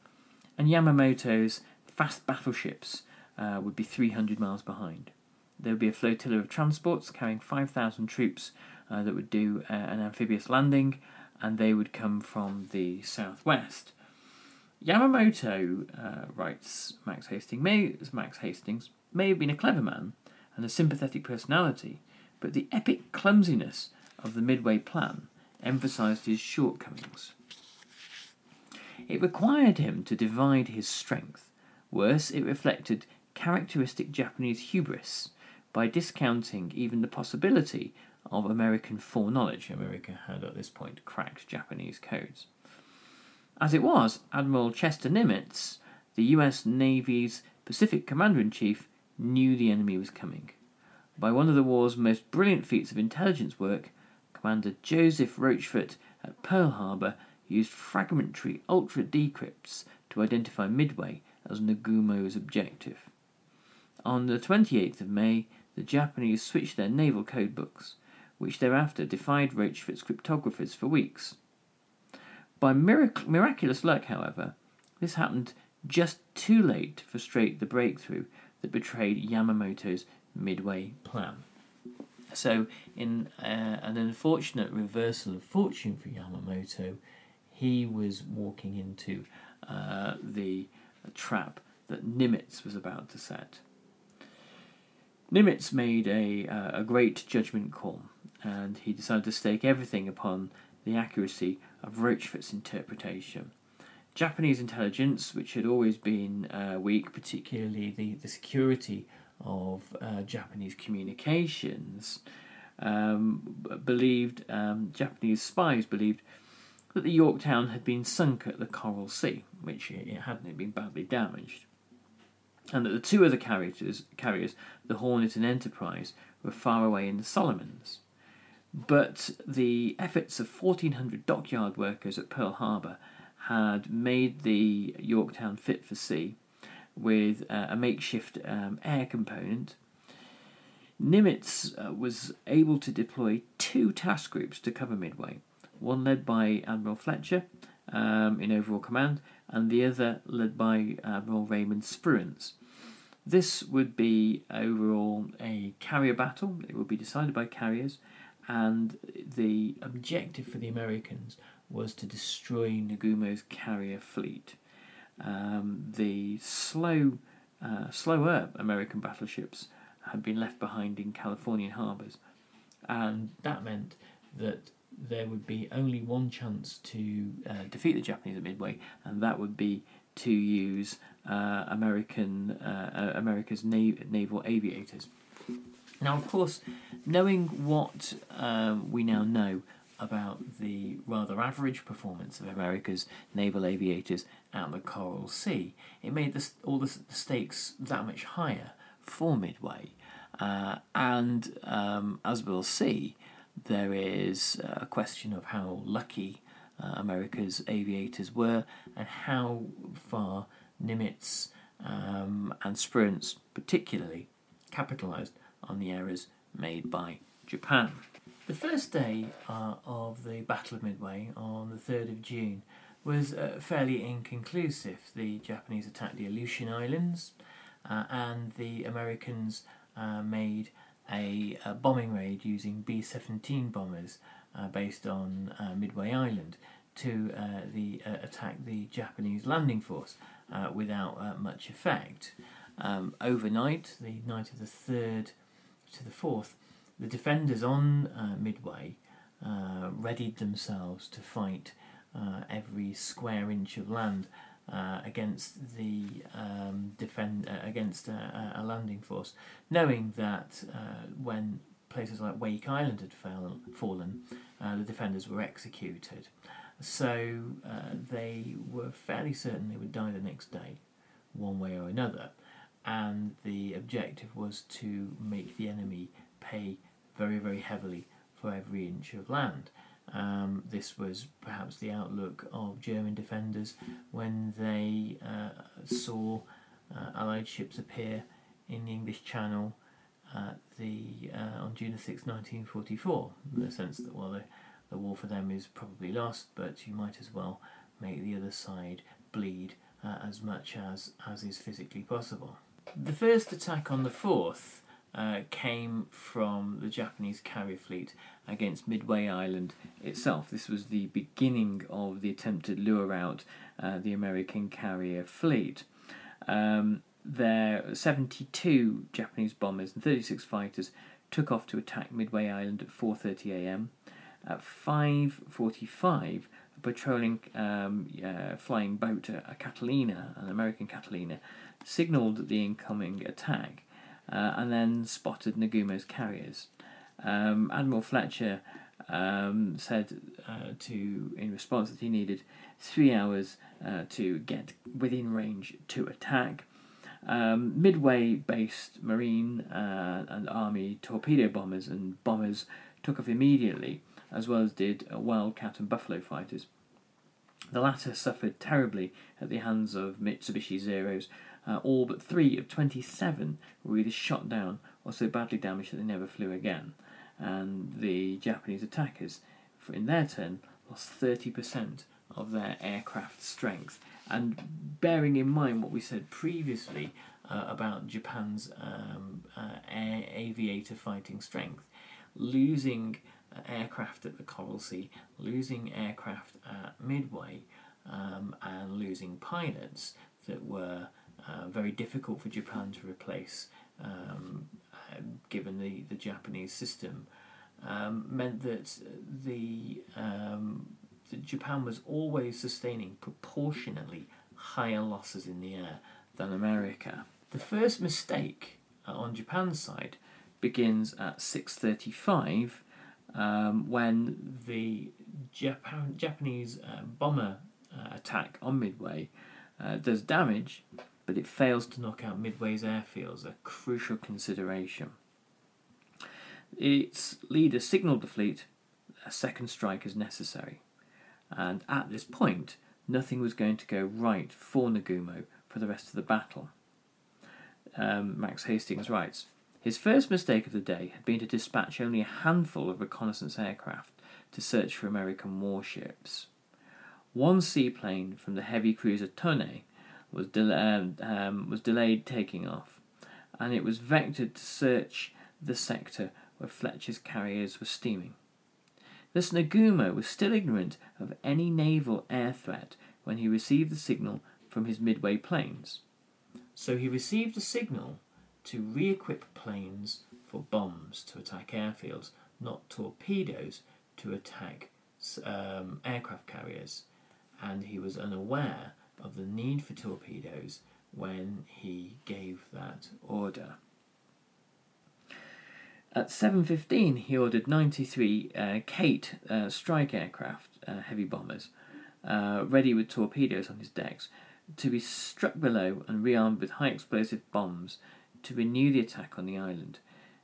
and 0.58 0.68
Yamamoto's 0.68 1.62
fast 1.86 2.26
battleships 2.26 3.04
uh, 3.38 3.60
would 3.62 3.76
be 3.76 3.84
300 3.84 4.40
miles 4.40 4.62
behind. 4.62 5.12
There 5.60 5.74
would 5.74 5.80
be 5.80 5.90
a 5.90 5.94
flotilla 5.94 6.38
of 6.38 6.50
transports 6.50 7.12
carrying 7.12 7.40
5,000 7.40 8.08
troops 8.08 8.52
uh, 8.90 9.04
that 9.04 9.14
would 9.14 9.30
do 9.30 9.64
an 9.70 10.00
amphibious 10.00 10.50
landing, 10.50 11.00
and 11.42 11.58
they 11.58 11.74
would 11.74 11.94
come 11.94 12.20
from 12.20 12.70
the 12.72 13.02
southwest. 13.02 13.92
Yamamoto, 14.86 15.88
uh, 15.98 16.26
writes 16.36 16.94
Max 17.06 17.28
Hastings, 17.28 17.62
may, 17.62 17.96
Max 18.12 18.40
Hastings, 18.40 18.90
may 19.14 19.30
have 19.30 19.40
been 19.40 19.50
a 19.50 19.56
clever 19.56 19.82
man 19.82 20.14
and 20.56 20.66
a 20.66 20.70
sympathetic 20.70 21.24
personality, 21.24 22.02
but 22.40 22.54
the 22.54 22.68
epic 22.72 23.12
clumsiness 23.14 23.92
of 24.22 24.34
the 24.34 24.42
Midway 24.42 24.78
Plan 24.80 25.28
emphasized 25.64 26.26
his 26.26 26.40
shortcomings. 26.40 27.34
It 29.08 29.22
required 29.22 29.78
him 29.78 30.04
to 30.04 30.16
divide 30.16 30.70
his 30.70 30.88
strength. 30.88 31.50
Worse, 31.90 32.30
it 32.30 32.44
reflected 32.44 33.06
characteristic 33.34 34.12
Japanese 34.12 34.72
hubris 34.72 35.30
by 35.72 35.88
discounting 35.88 36.72
even 36.76 37.02
the 37.02 37.08
possibility 37.08 37.94
of 38.32 38.46
American 38.46 38.98
foreknowledge. 38.98 39.70
America 39.70 40.20
had 40.28 40.44
at 40.44 40.56
this 40.56 40.70
point 40.70 41.04
cracked 41.06 41.48
Japanese 41.48 42.00
codes. 42.00 42.48
As 43.62 43.74
it 43.74 43.84
was, 43.84 44.20
Admiral 44.34 44.72
Chester 44.72 45.10
Nimitz, 45.10 45.78
the 46.16 46.24
US 46.36 46.66
Navy's 46.66 47.44
Pacific 47.66 48.08
Commander 48.08 48.40
in 48.40 48.52
Chief, 48.52 48.90
knew 49.18 49.56
the 49.56 49.72
enemy 49.72 49.98
was 49.98 50.10
coming. 50.10 50.50
By 51.18 51.32
one 51.32 51.48
of 51.48 51.56
the 51.56 51.64
war's 51.64 51.96
most 51.96 52.30
brilliant 52.32 52.66
feats 52.66 52.92
of 52.92 52.98
intelligence 52.98 53.60
work, 53.60 53.92
Commander 54.34 54.74
Joseph 54.82 55.38
Rochefort 55.38 55.98
at 56.24 56.42
Pearl 56.42 56.72
Harbor 56.72 57.16
used 57.48 57.70
fragmentary 57.70 58.62
ultra 58.68 59.04
decrypts 59.04 59.86
to 60.10 60.22
identify 60.22 60.68
Midway 60.68 61.22
as 61.50 61.60
Nagumo's 61.60 62.36
objective. 62.36 63.10
On 64.04 64.26
the 64.26 64.40
28th 64.40 65.02
of 65.02 65.08
May, 65.08 65.46
the 65.76 65.84
Japanese 65.84 66.42
switched 66.44 66.76
their 66.76 66.90
naval 66.90 67.24
code 67.24 67.56
books, 67.56 67.96
which 68.38 68.60
thereafter 68.60 69.06
defied 69.06 69.54
Rochefort's 69.54 70.04
cryptographers 70.04 70.76
for 70.76 70.88
weeks. 70.88 71.36
By 72.64 72.72
mirac- 72.72 73.28
miraculous 73.28 73.84
luck, 73.84 74.06
however, 74.06 74.56
this 75.02 75.16
happened 75.16 75.52
just 75.86 76.20
too 76.34 76.62
late 76.62 76.96
to 76.96 77.04
frustrate 77.04 77.60
the 77.60 77.66
breakthrough 77.66 78.24
that 78.62 78.72
betrayed 78.72 79.30
Yamamoto's 79.30 80.06
Midway 80.34 80.94
plan. 81.04 81.44
So, 82.32 82.68
in 82.96 83.28
uh, 83.38 83.82
an 83.82 83.98
unfortunate 83.98 84.72
reversal 84.72 85.36
of 85.36 85.44
fortune 85.44 85.98
for 85.98 86.08
Yamamoto, 86.08 86.96
he 87.52 87.86
was 87.86 88.24
walking 88.24 88.78
into 88.78 89.26
uh, 89.68 90.14
the 90.24 90.70
trap 91.14 91.60
that 91.90 92.08
Nimitz 92.08 92.64
was 92.64 92.78
about 92.78 93.10
to 93.10 93.18
set. 93.18 93.60
Nimitz 95.30 95.74
made 95.74 96.08
a, 96.08 96.48
uh, 96.48 96.80
a 96.80 96.84
great 96.86 97.26
judgment 97.28 97.74
call, 97.74 98.04
and 98.42 98.78
he 98.78 98.94
decided 98.94 99.26
to 99.26 99.34
stake 99.34 99.66
everything 99.66 100.08
upon 100.08 100.50
the 100.86 100.96
accuracy 100.96 101.60
of 101.84 102.00
Rochefort's 102.00 102.54
interpretation. 102.54 103.52
Japanese 104.16 104.60
intelligence, 104.60 105.34
which 105.34 105.56
had 105.56 105.66
always 105.66 105.98
been 105.98 106.46
uh, 106.52 106.78
weak, 106.80 107.14
particularly 107.14 107.94
the, 107.98 108.14
the 108.16 108.28
security 108.28 109.08
of 109.44 109.82
uh, 110.02 110.22
Japanese 110.22 110.76
communications 110.76 112.20
um, 112.80 113.42
believed, 113.84 114.46
um, 114.50 114.92
Japanese 114.94 115.42
spies 115.42 115.86
believed 115.86 116.22
that 116.94 117.04
the 117.04 117.12
Yorktown 117.12 117.70
had 117.70 117.84
been 117.84 118.04
sunk 118.04 118.46
at 118.46 118.60
the 118.60 118.66
Coral 118.66 119.10
Sea, 119.10 119.44
which 119.62 119.90
it 119.90 120.08
hadn't, 120.08 120.48
it 120.48 120.58
been 120.58 120.72
badly 120.72 121.04
damaged, 121.04 121.66
and 122.72 122.86
that 122.86 122.92
the 122.92 123.00
two 123.00 123.26
other 123.26 123.38
carriers, 123.38 124.04
carriers, 124.16 124.56
the 124.86 124.96
Hornet 124.96 125.36
and 125.36 125.46
Enterprise, 125.46 126.14
were 126.44 126.52
far 126.52 126.86
away 126.86 127.08
in 127.08 127.18
the 127.18 127.24
Solomons. 127.24 128.00
But 128.74 129.30
the 129.48 129.96
efforts 130.00 130.40
of 130.40 130.62
1,400 130.62 131.26
dockyard 131.26 131.78
workers 131.78 132.18
at 132.18 132.30
Pearl 132.30 132.54
Harbor 132.54 132.98
had 133.48 133.92
made 133.92 134.42
the 134.42 134.96
Yorktown 134.98 135.58
fit 135.58 135.86
for 135.86 135.96
sea 135.96 136.38
with 136.96 137.44
uh, 137.50 137.68
a 137.70 137.76
makeshift 137.76 138.40
um, 138.46 138.80
air 138.84 139.06
component. 139.06 139.76
Nimitz 141.02 141.74
uh, 141.78 141.92
was 141.94 142.34
able 142.48 142.80
to 142.80 142.92
deploy 142.92 143.42
two 143.58 143.92
task 143.92 144.32
groups 144.32 144.60
to 144.60 144.72
cover 144.72 144.96
Midway, 144.96 145.40
one 145.80 146.04
led 146.04 146.26
by 146.26 146.64
Admiral 146.66 146.96
Fletcher 146.96 147.44
um, 147.92 148.42
in 148.42 148.52
overall 148.52 148.80
command, 148.80 149.22
and 149.50 149.70
the 149.70 149.86
other 149.86 150.22
led 150.26 150.58
by 150.58 150.98
Admiral 151.04 151.46
Raymond 151.46 151.82
Spruance. 151.82 152.54
This 153.26 153.64
would 153.64 153.96
be 153.96 154.44
overall 154.52 155.28
a 155.40 155.74
carrier 155.80 156.14
battle. 156.14 156.60
It 156.68 156.76
would 156.76 156.88
be 156.88 156.98
decided 156.98 157.34
by 157.34 157.46
carriers, 157.46 157.98
and 158.48 158.98
the 159.36 159.76
objective 159.82 160.48
for 160.48 160.58
the 160.58 160.68
Americans 160.68 161.38
was 161.70 161.94
to 161.96 162.06
destroy 162.06 162.70
Nagumo's 162.70 163.44
carrier 163.50 164.00
fleet. 164.00 164.56
Um, 165.24 165.86
the 165.96 166.38
slow, 166.40 167.18
uh, 167.64 167.90
slower 167.92 168.50
American 168.56 169.00
battleships 169.00 169.68
had 170.12 170.22
been 170.22 170.40
left 170.40 170.60
behind 170.60 171.00
in 171.00 171.14
Californian 171.14 171.72
harbours, 171.72 172.18
and 172.90 173.30
that 173.44 173.64
meant 173.64 173.96
that 174.38 174.72
there 174.98 175.26
would 175.28 175.46
be 175.46 175.68
only 175.72 176.02
one 176.02 176.30
chance 176.30 176.80
to 176.84 177.32
uh, 177.50 177.64
defeat 177.70 177.94
the 177.94 178.02
Japanese 178.02 178.38
at 178.38 178.44
Midway, 178.44 178.80
and 179.06 179.22
that 179.22 179.40
would 179.40 179.58
be 179.58 179.84
to 180.16 180.32
use 180.32 180.98
uh, 181.30 181.66
American 181.68 182.52
uh, 182.52 183.14
uh, 183.16 183.18
America's 183.18 183.64
nav- 183.64 184.12
naval 184.12 184.44
aviators. 184.46 185.08
Now, 186.04 186.18
of 186.18 186.28
course, 186.28 186.60
knowing 187.06 187.48
what 187.66 188.16
um, 188.30 188.92
we 188.92 189.06
now 189.06 189.24
know 189.24 189.62
about 189.98 190.60
the 190.60 190.98
rather 191.08 191.40
average 191.40 191.86
performance 191.86 192.42
of 192.42 192.50
America's 192.50 193.06
naval 193.34 193.66
aviators 193.66 194.26
at 194.54 194.70
the 194.74 194.80
Coral 194.80 195.30
Sea, 195.30 195.74
it 196.02 196.12
made 196.12 196.38
all 196.66 196.78
the, 196.78 197.00
the 197.08 197.16
stakes 197.16 197.76
that 197.80 198.06
much 198.06 198.26
higher 198.26 198.72
for 199.02 199.38
Midway. 199.38 199.92
Uh, 200.42 200.76
and 200.94 201.58
um, 201.64 202.20
as 202.26 202.44
we'll 202.44 202.64
see, 202.64 203.16
there 203.64 203.94
is 203.94 204.60
a 204.62 204.86
question 204.86 205.32
of 205.32 205.46
how 205.46 205.84
lucky 205.86 206.42
uh, 206.84 206.96
America's 206.98 207.64
aviators 207.70 208.36
were 208.36 208.66
and 208.98 209.08
how 209.08 209.64
far 209.94 210.48
Nimitz 210.84 211.50
um, 211.86 212.54
and 212.62 212.76
Spruance, 212.76 213.38
particularly, 213.54 214.28
capitalised 214.70 215.32
on 215.68 215.80
the 215.80 215.92
errors 215.92 216.28
made 216.58 216.90
by 216.90 217.20
Japan. 217.46 217.92
The 218.46 218.54
first 218.54 218.92
day 218.92 219.28
uh, 219.48 219.76
of 219.86 220.24
the 220.24 220.42
Battle 220.42 220.78
of 220.78 220.84
Midway 220.84 221.30
on 221.36 221.70
the 221.70 221.94
3rd 221.94 222.12
of 222.12 222.22
June 222.22 222.64
was 223.04 223.34
uh, 223.34 223.58
fairly 223.60 224.06
inconclusive. 224.06 225.00
The 225.16 225.40
Japanese 225.40 225.88
attacked 225.88 226.18
the 226.18 226.26
Aleutian 226.26 226.70
Islands 226.70 227.32
uh, 227.90 228.04
and 228.10 228.52
the 228.54 228.86
Americans 228.86 229.64
uh, 229.96 230.22
made 230.22 230.70
a, 231.12 231.58
a, 231.66 231.74
bombing 231.74 232.14
raid 232.14 232.46
using 232.46 232.82
B 232.82 233.02
17 233.02 233.70
bombers 233.70 234.20
uh, 234.56 234.68
based 234.68 235.06
on 235.06 235.54
uh, 235.60 235.76
Midway 235.76 236.14
Island 236.14 236.58
to 236.96 237.32
the, 237.74 238.02
attack 238.22 238.58
the 238.66 238.86
Japanese 238.86 239.48
landing 239.48 239.82
force 239.82 240.16
without 240.76 241.42
much 241.42 241.70
effect. 241.70 242.36
Um, 242.78 243.16
overnight, 243.20 243.96
the 244.00 244.22
night 244.28 244.52
of 244.52 244.60
the 244.60 244.66
3rd 244.66 245.32
to 245.94 246.04
the 246.04 246.12
4th, 246.12 246.54
the 247.00 247.08
defenders 247.08 247.64
on 247.64 248.08
uh, 248.08 248.36
Midway 248.40 248.96
uh, 249.46 249.90
readied 249.92 250.38
themselves 250.38 251.08
to 251.10 251.22
fight 251.22 251.74
uh, 252.16 252.42
every 252.50 252.94
square 252.94 253.50
inch 253.50 253.78
of 253.78 253.90
land 253.90 254.28
uh, 254.72 255.02
against 255.04 255.76
the 255.76 256.06
um, 256.34 256.94
defend 256.98 257.50
uh, 257.50 257.68
against 257.68 258.08
a, 258.08 258.54
a, 258.56 258.64
landing 258.64 259.02
force, 259.02 259.34
knowing 259.70 260.14
that 260.16 260.64
when 261.22 261.60
places 261.90 262.22
like 262.22 262.40
Wake 262.40 262.70
Island 262.70 263.02
had 263.02 263.14
fell, 263.14 263.60
fallen, 263.74 264.22
the 264.62 264.84
defenders 264.84 265.28
were 265.28 265.42
executed. 265.42 266.28
So 266.80 267.42
they 268.10 268.56
were 268.72 268.92
fairly 268.92 269.34
certain 269.34 269.70
they 269.70 269.76
would 269.76 269.92
die 269.92 270.12
the 270.12 270.20
next 270.20 270.52
day, 270.52 270.78
one 271.34 271.60
way 271.60 271.78
or 271.78 271.90
another 271.90 272.30
and 272.86 273.36
the 273.44 273.74
objective 273.74 274.36
was 274.36 274.62
to 274.62 275.16
make 275.22 275.58
the 275.58 275.70
enemy 275.70 276.10
pay 276.40 276.78
very, 277.18 277.38
very 277.40 277.60
heavily 277.60 278.08
for 278.34 278.54
every 278.54 278.88
inch 278.88 279.14
of 279.14 279.30
land. 279.30 279.70
Um, 280.14 280.64
this 280.70 280.98
was 280.98 281.28
perhaps 281.42 281.78
the 281.78 281.92
outlook 281.92 282.48
of 282.52 282.82
German 282.82 283.14
defenders 283.14 283.76
when 284.12 284.54
they 284.58 285.18
uh, 285.26 285.50
saw 285.86 286.42
uh, 286.94 287.12
Allied 287.16 287.48
ships 287.48 287.78
appear 287.78 288.24
in 288.68 288.86
the 288.86 288.92
English 288.92 289.24
Channel 289.24 289.76
the 290.80 291.30
uh, 291.34 291.64
on 291.64 291.76
June 291.76 291.98
6, 291.98 292.26
1944. 292.26 293.32
In 293.56 293.66
the 293.66 293.72
sense 293.72 293.98
that 293.98 294.16
well, 294.16 294.32
the, 294.32 294.44
the 294.90 294.98
war 294.98 295.16
for 295.16 295.28
them 295.28 295.52
is 295.52 295.68
probably 295.68 296.12
lost, 296.12 296.48
but 296.56 296.88
you 296.88 296.94
might 296.94 297.20
as 297.20 297.34
well 297.34 297.62
make 298.02 298.24
the 298.24 298.36
other 298.36 298.52
side 298.52 299.02
bleed 299.32 299.76
uh, 300.04 300.18
as 300.28 300.42
much 300.42 300.76
as 300.76 301.12
as 301.28 301.44
is 301.44 301.58
physically 301.58 302.02
possible. 302.02 302.58
The 302.96 303.14
first 303.14 303.52
attack 303.52 303.92
on 303.92 304.04
the 304.04 304.10
4th 304.10 304.82
uh, 305.16 305.42
came 305.52 306.08
from 306.10 306.80
the 306.82 306.90
Japanese 306.90 307.40
carrier 307.42 307.78
fleet 307.78 308.16
against 308.48 308.88
Midway 308.88 309.28
Island 309.28 309.74
itself. 310.02 310.50
This 310.50 310.68
was 310.68 310.86
the 310.86 311.08
beginning 311.08 311.84
of 311.90 312.22
the 312.22 312.30
attempt 312.30 312.66
to 312.68 312.76
lure 312.76 313.14
out 313.14 313.44
uh, 313.82 314.00
the 314.00 314.14
American 314.14 314.70
carrier 314.70 315.24
fleet. 315.24 315.84
Um, 316.48 317.04
there, 317.26 317.94
72 317.94 319.06
Japanese 319.14 319.54
bombers 319.54 319.94
and 319.94 320.04
36 320.04 320.44
fighters 320.44 320.92
took 321.32 321.52
off 321.52 321.66
to 321.68 321.78
attack 321.78 322.12
Midway 322.12 322.50
Island 322.50 322.82
at 322.82 322.90
4:30 322.90 323.52
a.m. 323.52 323.90
At 324.46 324.62
5:45, 324.62 326.44
a 326.78 326.80
patrolling 326.82 327.40
um, 327.56 328.08
uh, 328.24 328.58
flying 328.58 328.98
boat, 328.98 329.30
a 329.30 329.56
Catalina, 329.58 330.36
an 330.38 330.50
American 330.50 330.86
Catalina, 330.86 331.40
signalled 331.84 332.50
the 332.50 332.64
incoming 332.64 333.26
attack 333.26 333.84
uh, 334.32 334.54
and 334.56 334.72
then 334.72 335.06
spotted 335.06 335.56
Nagumo's 335.56 336.06
carriers. 336.06 336.68
Um, 337.24 337.72
Admiral 337.74 338.02
Fletcher 338.02 338.62
um, 339.10 339.76
said 339.78 340.22
uh, 340.48 340.74
to 340.80 341.32
in 341.38 341.52
response 341.52 341.90
that 341.90 342.00
he 342.00 342.10
needed 342.10 342.42
three 342.80 343.14
hours 343.14 343.58
uh, 343.86 344.04
to 344.10 344.40
get 344.40 344.74
within 344.98 345.34
range 345.34 345.76
to 345.90 346.06
attack. 346.08 346.66
Um, 347.28 347.82
Midway 347.82 348.36
based 348.36 349.02
Marine 349.02 349.62
uh, 349.62 350.26
and 350.28 350.50
Army 350.50 351.00
torpedo 351.02 351.48
bombers 351.48 351.88
and 351.88 352.22
bombers 352.24 352.66
took 353.02 353.20
off 353.20 353.30
immediately, 353.30 354.02
as 354.32 354.48
well 354.48 354.62
as 354.62 354.74
did 354.74 355.08
Wildcat 355.12 355.80
and 355.80 355.88
Buffalo 355.88 356.20
fighters. 356.20 356.68
The 357.72 357.80
latter 357.82 358.14
suffered 358.14 358.60
terribly 358.60 359.14
at 359.40 359.50
the 359.50 359.58
hands 359.58 359.96
of 359.96 360.18
Mitsubishi 360.18 360.80
Zeros 360.80 361.28
uh, 361.68 361.80
all 361.84 362.06
but 362.06 362.22
three 362.22 362.58
of 362.58 362.68
27 362.68 363.58
were 363.84 363.98
either 363.98 364.12
shot 364.12 364.50
down 364.50 364.80
or 365.06 365.14
so 365.14 365.28
badly 365.28 365.58
damaged 365.58 365.92
that 365.92 365.98
they 365.98 366.04
never 366.04 366.28
flew 366.28 366.52
again. 366.52 366.94
And 367.40 367.94
the 367.98 368.38
Japanese 368.38 368.84
attackers, 368.84 369.42
in 369.92 370.06
their 370.06 370.26
turn, 370.26 370.60
lost 370.90 371.20
30% 371.20 372.04
of 372.36 372.52
their 372.52 372.78
aircraft 372.80 373.42
strength. 373.42 374.00
And 374.30 374.62
bearing 375.02 375.36
in 375.36 375.50
mind 375.50 375.82
what 375.82 375.92
we 375.92 376.00
said 376.00 376.30
previously 376.30 377.14
uh, 377.50 377.66
about 377.68 378.08
Japan's 378.08 378.72
um, 378.80 379.44
uh, 379.56 379.76
air 379.92 380.26
aviator 380.34 380.96
fighting 380.96 381.42
strength, 381.42 381.84
losing 382.36 383.18
uh, 383.56 383.60
aircraft 383.68 384.26
at 384.26 384.38
the 384.38 384.44
Coral 384.44 384.80
Sea, 384.80 385.10
losing 385.38 385.94
aircraft 385.94 386.56
at 386.66 386.96
Midway, 387.02 387.62
um, 388.10 388.56
and 388.62 388.94
losing 388.94 389.38
pilots 389.38 390.14
that 390.48 390.64
were 390.66 391.08
uh, 391.48 391.68
very 391.68 391.92
difficult 391.92 392.42
for 392.42 392.50
Japan 392.50 392.92
to 392.92 393.08
replace, 393.08 393.68
um, 394.04 394.68
uh, 394.94 395.22
given 395.50 395.80
the, 395.80 396.04
the 396.10 396.16
Japanese 396.16 396.74
system, 396.74 397.28
um, 397.88 398.26
meant 398.30 398.62
that 398.64 398.98
the, 399.46 400.02
um, 400.16 400.88
Japan 401.44 401.84
was 401.84 402.02
always 402.06 402.60
sustaining 402.60 403.18
proportionately 403.20 404.28
higher 404.56 405.02
losses 405.02 405.48
in 405.48 405.60
the 405.60 405.76
air 405.76 406.00
than 406.38 406.54
America. 406.54 407.26
The 407.52 407.60
first 407.60 408.02
mistake 408.02 408.80
uh, 409.08 409.12
on 409.12 409.36
Japan's 409.36 409.80
side 409.80 410.18
begins 410.62 411.14
at 411.16 411.40
6:35 411.40 412.72
um, 413.36 413.90
when 413.90 414.58
the 414.66 415.12
Japan, 415.52 416.14
Japanese 416.18 416.80
uh, 416.80 417.02
bomber 417.04 417.58
uh, 417.94 418.16
attack 418.16 418.58
on 418.62 418.80
Midway 418.80 419.30
uh, 419.84 419.98
does 419.98 420.22
damage, 420.22 420.84
but 421.26 421.38
it 421.38 421.48
fails 421.48 421.86
to 421.88 422.02
knock 422.02 422.24
out 422.24 422.40
Midway's 422.40 422.84
airfields, 422.84 423.46
a 423.46 423.56
crucial 423.64 424.18
consideration. 424.18 425.12
Its 426.78 427.38
leader 427.50 427.80
signalled 427.80 428.22
the 428.22 428.28
fleet 428.28 428.66
a 429.26 429.32
second 429.32 429.68
strike 429.68 430.06
is 430.06 430.16
necessary, 430.16 430.82
and 431.50 431.84
at 431.88 432.10
this 432.10 432.24
point, 432.24 432.78
nothing 433.08 433.40
was 433.40 433.54
going 433.54 433.78
to 433.78 433.88
go 433.88 434.04
right 434.04 434.52
for 434.52 434.90
Nagumo 434.90 435.44
for 435.70 435.80
the 435.80 435.88
rest 435.88 436.08
of 436.08 436.16
the 436.16 436.22
battle. 436.22 436.70
Um, 437.96 438.40
Max 438.40 438.66
Hastings 438.66 439.10
writes 439.10 439.46
His 439.82 439.98
first 439.98 440.30
mistake 440.30 440.68
of 440.68 440.74
the 440.74 440.80
day 440.80 441.12
had 441.14 441.26
been 441.26 441.40
to 441.40 441.46
dispatch 441.46 442.02
only 442.02 442.22
a 442.22 442.26
handful 442.26 442.90
of 442.90 443.00
reconnaissance 443.00 443.60
aircraft 443.60 444.12
to 444.52 444.62
search 444.62 444.96
for 444.96 445.08
American 445.08 445.62
warships. 445.62 446.48
One 447.34 447.62
seaplane 447.62 448.36
from 448.36 448.56
the 448.56 448.62
heavy 448.62 448.94
cruiser 448.94 449.28
Tone 449.28 449.82
was, 450.34 450.48
del- 450.48 450.74
um, 450.74 451.16
um, 451.22 451.70
was 451.70 451.82
delayed 451.82 452.26
taking 452.26 452.68
off, 452.68 453.00
and 453.60 453.74
it 453.74 453.84
was 453.84 454.00
vectored 454.00 454.54
to 454.56 454.64
search 454.64 455.34
the 455.62 455.76
sector 455.76 456.32
where 456.58 456.68
Fletcher's 456.68 457.20
carriers 457.20 457.80
were 457.80 457.86
steaming. 457.86 458.34
Thus 459.34 459.52
Nagumo 459.52 460.14
was 460.14 460.28
still 460.28 460.54
ignorant 460.54 460.98
of 461.20 461.34
any 461.44 461.70
naval 461.70 462.26
air 462.30 462.54
threat 462.54 462.96
when 463.24 463.38
he 463.38 463.48
received 463.48 463.92
the 463.92 463.96
signal 463.96 464.42
from 464.70 464.86
his 464.86 465.00
midway 465.00 465.38
planes. 465.38 466.00
So 466.76 466.98
he 466.98 467.08
received 467.08 467.58
a 467.58 467.62
signal 467.62 468.20
to 468.66 468.82
re 468.82 469.10
equip 469.10 469.52
planes 469.54 470.22
for 470.46 470.66
bombs 470.70 471.24
to 471.24 471.40
attack 471.40 471.72
airfields, 471.72 472.30
not 472.60 472.88
torpedoes 472.90 473.82
to 474.18 474.34
attack 474.34 474.90
um, 475.44 476.00
aircraft 476.06 476.48
carriers. 476.48 477.04
And 477.62 477.84
he 477.84 478.00
was 478.00 478.18
unaware 478.18 478.94
of 479.22 479.36
the 479.36 479.46
need 479.46 479.84
for 479.84 479.94
torpedoes 479.94 480.80
when 481.12 481.66
he 481.68 482.16
gave 482.26 482.66
that 482.74 483.08
order. 483.22 483.76
At 486.16 486.28
7.15, 486.28 487.18
he 487.18 487.38
ordered 487.38 487.68
93 487.68 488.52
uh, 488.56 488.80
Kate 488.86 489.36
uh, 489.50 489.70
strike 489.70 490.14
aircraft, 490.14 490.70
uh, 490.88 491.02
heavy 491.02 491.24
bombers, 491.24 491.70
uh, 492.24 492.66
ready 492.68 492.94
with 492.94 493.10
torpedoes 493.10 493.70
on 493.70 493.80
his 493.80 493.90
decks, 493.90 494.30
to 494.78 494.90
be 494.90 495.00
struck 495.00 495.60
below 495.60 496.04
and 496.08 496.24
rearmed 496.24 496.60
with 496.60 496.72
high 496.72 496.90
explosive 496.90 497.42
bombs 497.52 497.98
to 498.44 498.54
renew 498.54 498.92
the 498.92 499.00
attack 499.00 499.34
on 499.38 499.46
the 499.46 499.58
island, 499.58 500.00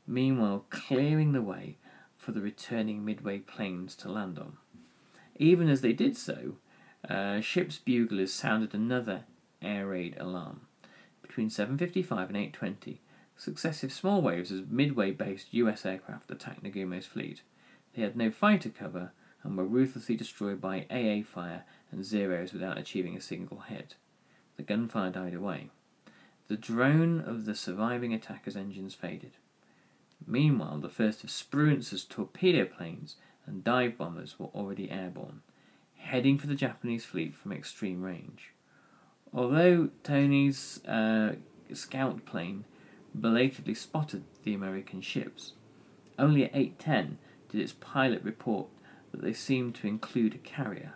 meanwhile 0.07 0.65
clearing 0.69 1.33
the 1.33 1.41
way 1.41 1.77
for 2.17 2.31
the 2.31 2.41
returning 2.41 3.05
Midway 3.05 3.39
planes 3.39 3.95
to 3.97 4.11
land 4.11 4.39
on. 4.39 4.57
Even 5.35 5.69
as 5.69 5.81
they 5.81 5.93
did 5.93 6.17
so, 6.17 6.55
ship's 7.41 7.77
buglers 7.77 8.33
sounded 8.33 8.73
another 8.73 9.25
air 9.61 9.87
raid 9.87 10.15
alarm. 10.19 10.61
Between 11.21 11.49
7.55 11.49 12.29
and 12.29 12.53
8.20, 12.53 12.97
Successive 13.39 13.93
small 13.93 14.21
waves 14.21 14.51
of 14.51 14.69
Midway 14.69 15.11
based 15.11 15.53
US 15.53 15.85
aircraft 15.85 16.29
attacked 16.29 16.61
Nagumo's 16.61 17.05
fleet. 17.05 17.41
They 17.93 18.01
had 18.01 18.17
no 18.17 18.31
fighter 18.31 18.69
cover 18.69 19.13
and 19.43 19.57
were 19.57 19.63
ruthlessly 19.63 20.17
destroyed 20.17 20.59
by 20.59 20.85
AA 20.91 21.23
fire 21.23 21.63
and 21.89 22.03
Zeros 22.03 22.51
without 22.51 22.77
achieving 22.77 23.15
a 23.15 23.21
single 23.21 23.61
hit. 23.61 23.95
The 24.57 24.63
gunfire 24.63 25.11
died 25.11 25.33
away. 25.33 25.69
The 26.49 26.57
drone 26.57 27.21
of 27.21 27.45
the 27.45 27.55
surviving 27.55 28.13
attacker's 28.13 28.57
engines 28.57 28.93
faded. 28.93 29.37
Meanwhile, 30.27 30.79
the 30.79 30.89
first 30.89 31.23
of 31.23 31.29
Spruance's 31.29 32.03
torpedo 32.03 32.65
planes 32.65 33.15
and 33.45 33.63
dive 33.63 33.97
bombers 33.97 34.37
were 34.37 34.47
already 34.47 34.91
airborne, 34.91 35.43
heading 36.09 36.39
for 36.39 36.47
the 36.47 36.55
Japanese 36.55 37.05
fleet 37.05 37.35
from 37.35 37.51
extreme 37.51 38.01
range. 38.01 38.53
Although 39.31 39.89
Tone's 40.03 40.83
uh, 40.85 41.35
scout 41.71 42.25
plane 42.25 42.65
belatedly 43.13 43.75
spotted 43.75 44.23
the 44.43 44.55
American 44.55 45.01
ships. 45.01 45.53
Only 46.17 46.45
at 46.45 46.53
8.10 46.53 47.17
did 47.49 47.61
its 47.61 47.73
pilot 47.73 48.23
report 48.23 48.67
that 49.11 49.21
they 49.21 49.33
seemed 49.33 49.75
to 49.75 49.87
include 49.87 50.33
a 50.33 50.39
carrier. 50.39 50.93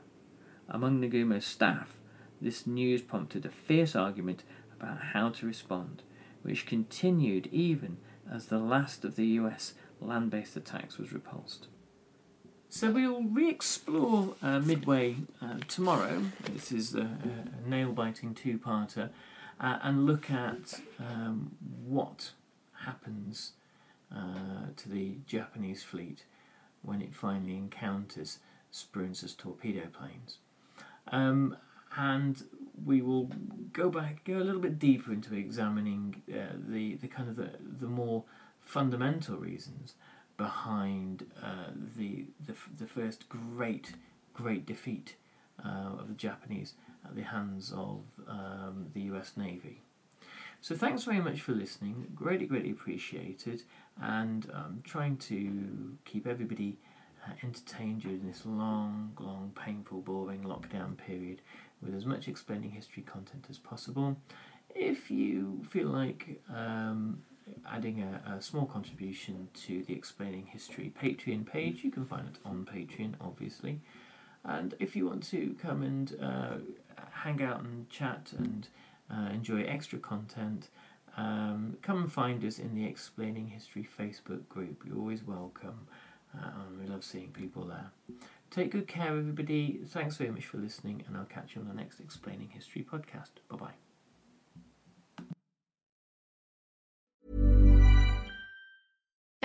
Among 0.67 0.99
Nagumo's 0.99 1.45
staff, 1.45 1.97
this 2.41 2.65
news 2.65 3.01
prompted 3.01 3.45
a 3.45 3.49
fierce 3.49 3.95
argument 3.95 4.43
about 4.79 4.97
how 5.13 5.29
to 5.29 5.45
respond, 5.45 6.01
which 6.41 6.65
continued 6.65 7.47
even 7.51 7.97
as 8.31 8.47
the 8.47 8.57
last 8.57 9.05
of 9.05 9.15
the 9.15 9.27
US 9.39 9.75
land 10.01 10.31
based 10.31 10.57
attacks 10.57 10.97
was 10.97 11.13
repulsed. 11.13 11.67
So 12.73 12.89
we'll 12.89 13.21
re 13.21 13.51
explore 13.51 14.33
uh, 14.41 14.59
Midway 14.59 15.17
uh, 15.39 15.59
tomorrow. 15.67 16.23
This 16.51 16.71
is 16.71 16.95
a, 16.95 17.01
a 17.01 17.69
nail 17.69 17.91
biting 17.91 18.33
two 18.33 18.57
parter 18.57 19.11
uh, 19.59 19.77
and 19.83 20.07
look 20.07 20.31
at 20.31 20.81
um, 20.99 21.51
what 21.85 22.31
happens 22.83 23.51
uh, 24.11 24.71
to 24.75 24.89
the 24.89 25.17
Japanese 25.27 25.83
fleet 25.83 26.25
when 26.81 26.99
it 26.99 27.13
finally 27.13 27.57
encounters 27.57 28.39
Spruance's 28.73 29.35
torpedo 29.35 29.83
planes. 29.95 30.39
Um, 31.11 31.55
and 31.95 32.41
we 32.83 33.03
will 33.03 33.29
go 33.71 33.91
back, 33.91 34.23
go 34.23 34.37
a 34.37 34.43
little 34.43 34.59
bit 34.59 34.79
deeper 34.79 35.13
into 35.13 35.35
examining 35.35 36.23
uh, 36.27 36.55
the, 36.67 36.95
the 36.95 37.07
kind 37.07 37.29
of 37.29 37.35
the, 37.35 37.51
the 37.79 37.85
more 37.87 38.23
fundamental 38.65 39.37
reasons 39.37 39.93
behind 40.37 41.25
uh, 41.41 41.71
the, 41.95 42.25
the, 42.45 42.53
the 42.79 42.87
first 42.87 43.29
great, 43.29 43.93
great 44.33 44.65
defeat 44.65 45.15
uh, 45.63 45.99
of 45.99 46.07
the 46.07 46.15
Japanese 46.15 46.73
at 47.05 47.15
the 47.15 47.21
hands 47.21 47.71
of 47.71 48.01
um, 48.27 48.87
the 48.93 49.01
US 49.01 49.33
Navy. 49.37 49.81
So 50.61 50.75
thanks 50.75 51.03
very 51.03 51.19
much 51.19 51.41
for 51.41 51.51
listening. 51.51 52.07
Greatly, 52.15 52.45
greatly 52.45 52.71
appreciated. 52.71 53.63
And 54.01 54.49
um, 54.53 54.81
trying 54.85 55.17
to 55.17 55.97
keep 56.05 56.25
everybody 56.25 56.77
uh, 57.27 57.33
entertained 57.43 58.01
during 58.01 58.25
this 58.25 58.45
long, 58.45 59.11
long, 59.19 59.51
painful, 59.55 60.01
boring 60.01 60.43
lockdown 60.43 60.97
period 60.97 61.41
with 61.81 61.93
as 61.93 62.05
much 62.05 62.27
explaining 62.27 62.71
history 62.71 63.03
content 63.03 63.45
as 63.49 63.57
possible. 63.57 64.15
If 64.73 65.11
you 65.11 65.61
feel 65.69 65.89
like 65.89 66.41
um, 66.49 67.21
adding 67.69 68.01
a, 68.01 68.35
a, 68.35 68.41
small 68.41 68.65
contribution 68.65 69.47
to 69.65 69.83
the 69.83 69.93
Explaining 69.93 70.45
History 70.45 70.91
Patreon 71.01 71.45
page, 71.45 71.83
you 71.83 71.91
can 71.91 72.05
find 72.05 72.27
it 72.27 72.37
on 72.45 72.67
Patreon, 72.71 73.15
obviously. 73.21 73.79
And 74.43 74.73
if 74.79 74.95
you 74.95 75.07
want 75.07 75.23
to 75.29 75.55
come 75.61 75.83
and 75.83 76.15
uh, 76.21 76.57
hang 77.11 77.41
out 77.41 77.61
and 77.61 77.89
chat 77.89 78.33
and 78.37 78.67
uh, 79.11 79.29
enjoy 79.31 79.63
extra 79.63 79.99
content, 79.99 80.69
um, 81.15 81.77
come 81.81 82.03
and 82.03 82.11
find 82.11 82.43
us 82.43 82.59
in 82.59 82.75
the 82.75 82.85
Explaining 82.85 83.47
History 83.47 83.87
Facebook 83.97 84.47
group. 84.49 84.83
You're 84.85 84.97
always 84.97 85.23
welcome. 85.23 85.87
Uh, 86.35 86.49
we 86.79 86.87
love 86.87 87.03
seeing 87.03 87.29
people 87.29 87.65
there. 87.65 87.91
Take 88.49 88.71
good 88.71 88.87
care, 88.87 89.07
everybody. 89.07 89.79
Thanks 89.87 90.17
very 90.17 90.31
much 90.31 90.45
for 90.45 90.57
listening, 90.57 91.03
and 91.07 91.15
I'll 91.17 91.25
catch 91.25 91.55
you 91.55 91.61
on 91.61 91.67
the 91.67 91.73
next 91.73 91.99
Explaining 91.99 92.49
History 92.49 92.85
podcast. 92.89 93.31
Bye 93.49 93.57
bye. 93.57 93.82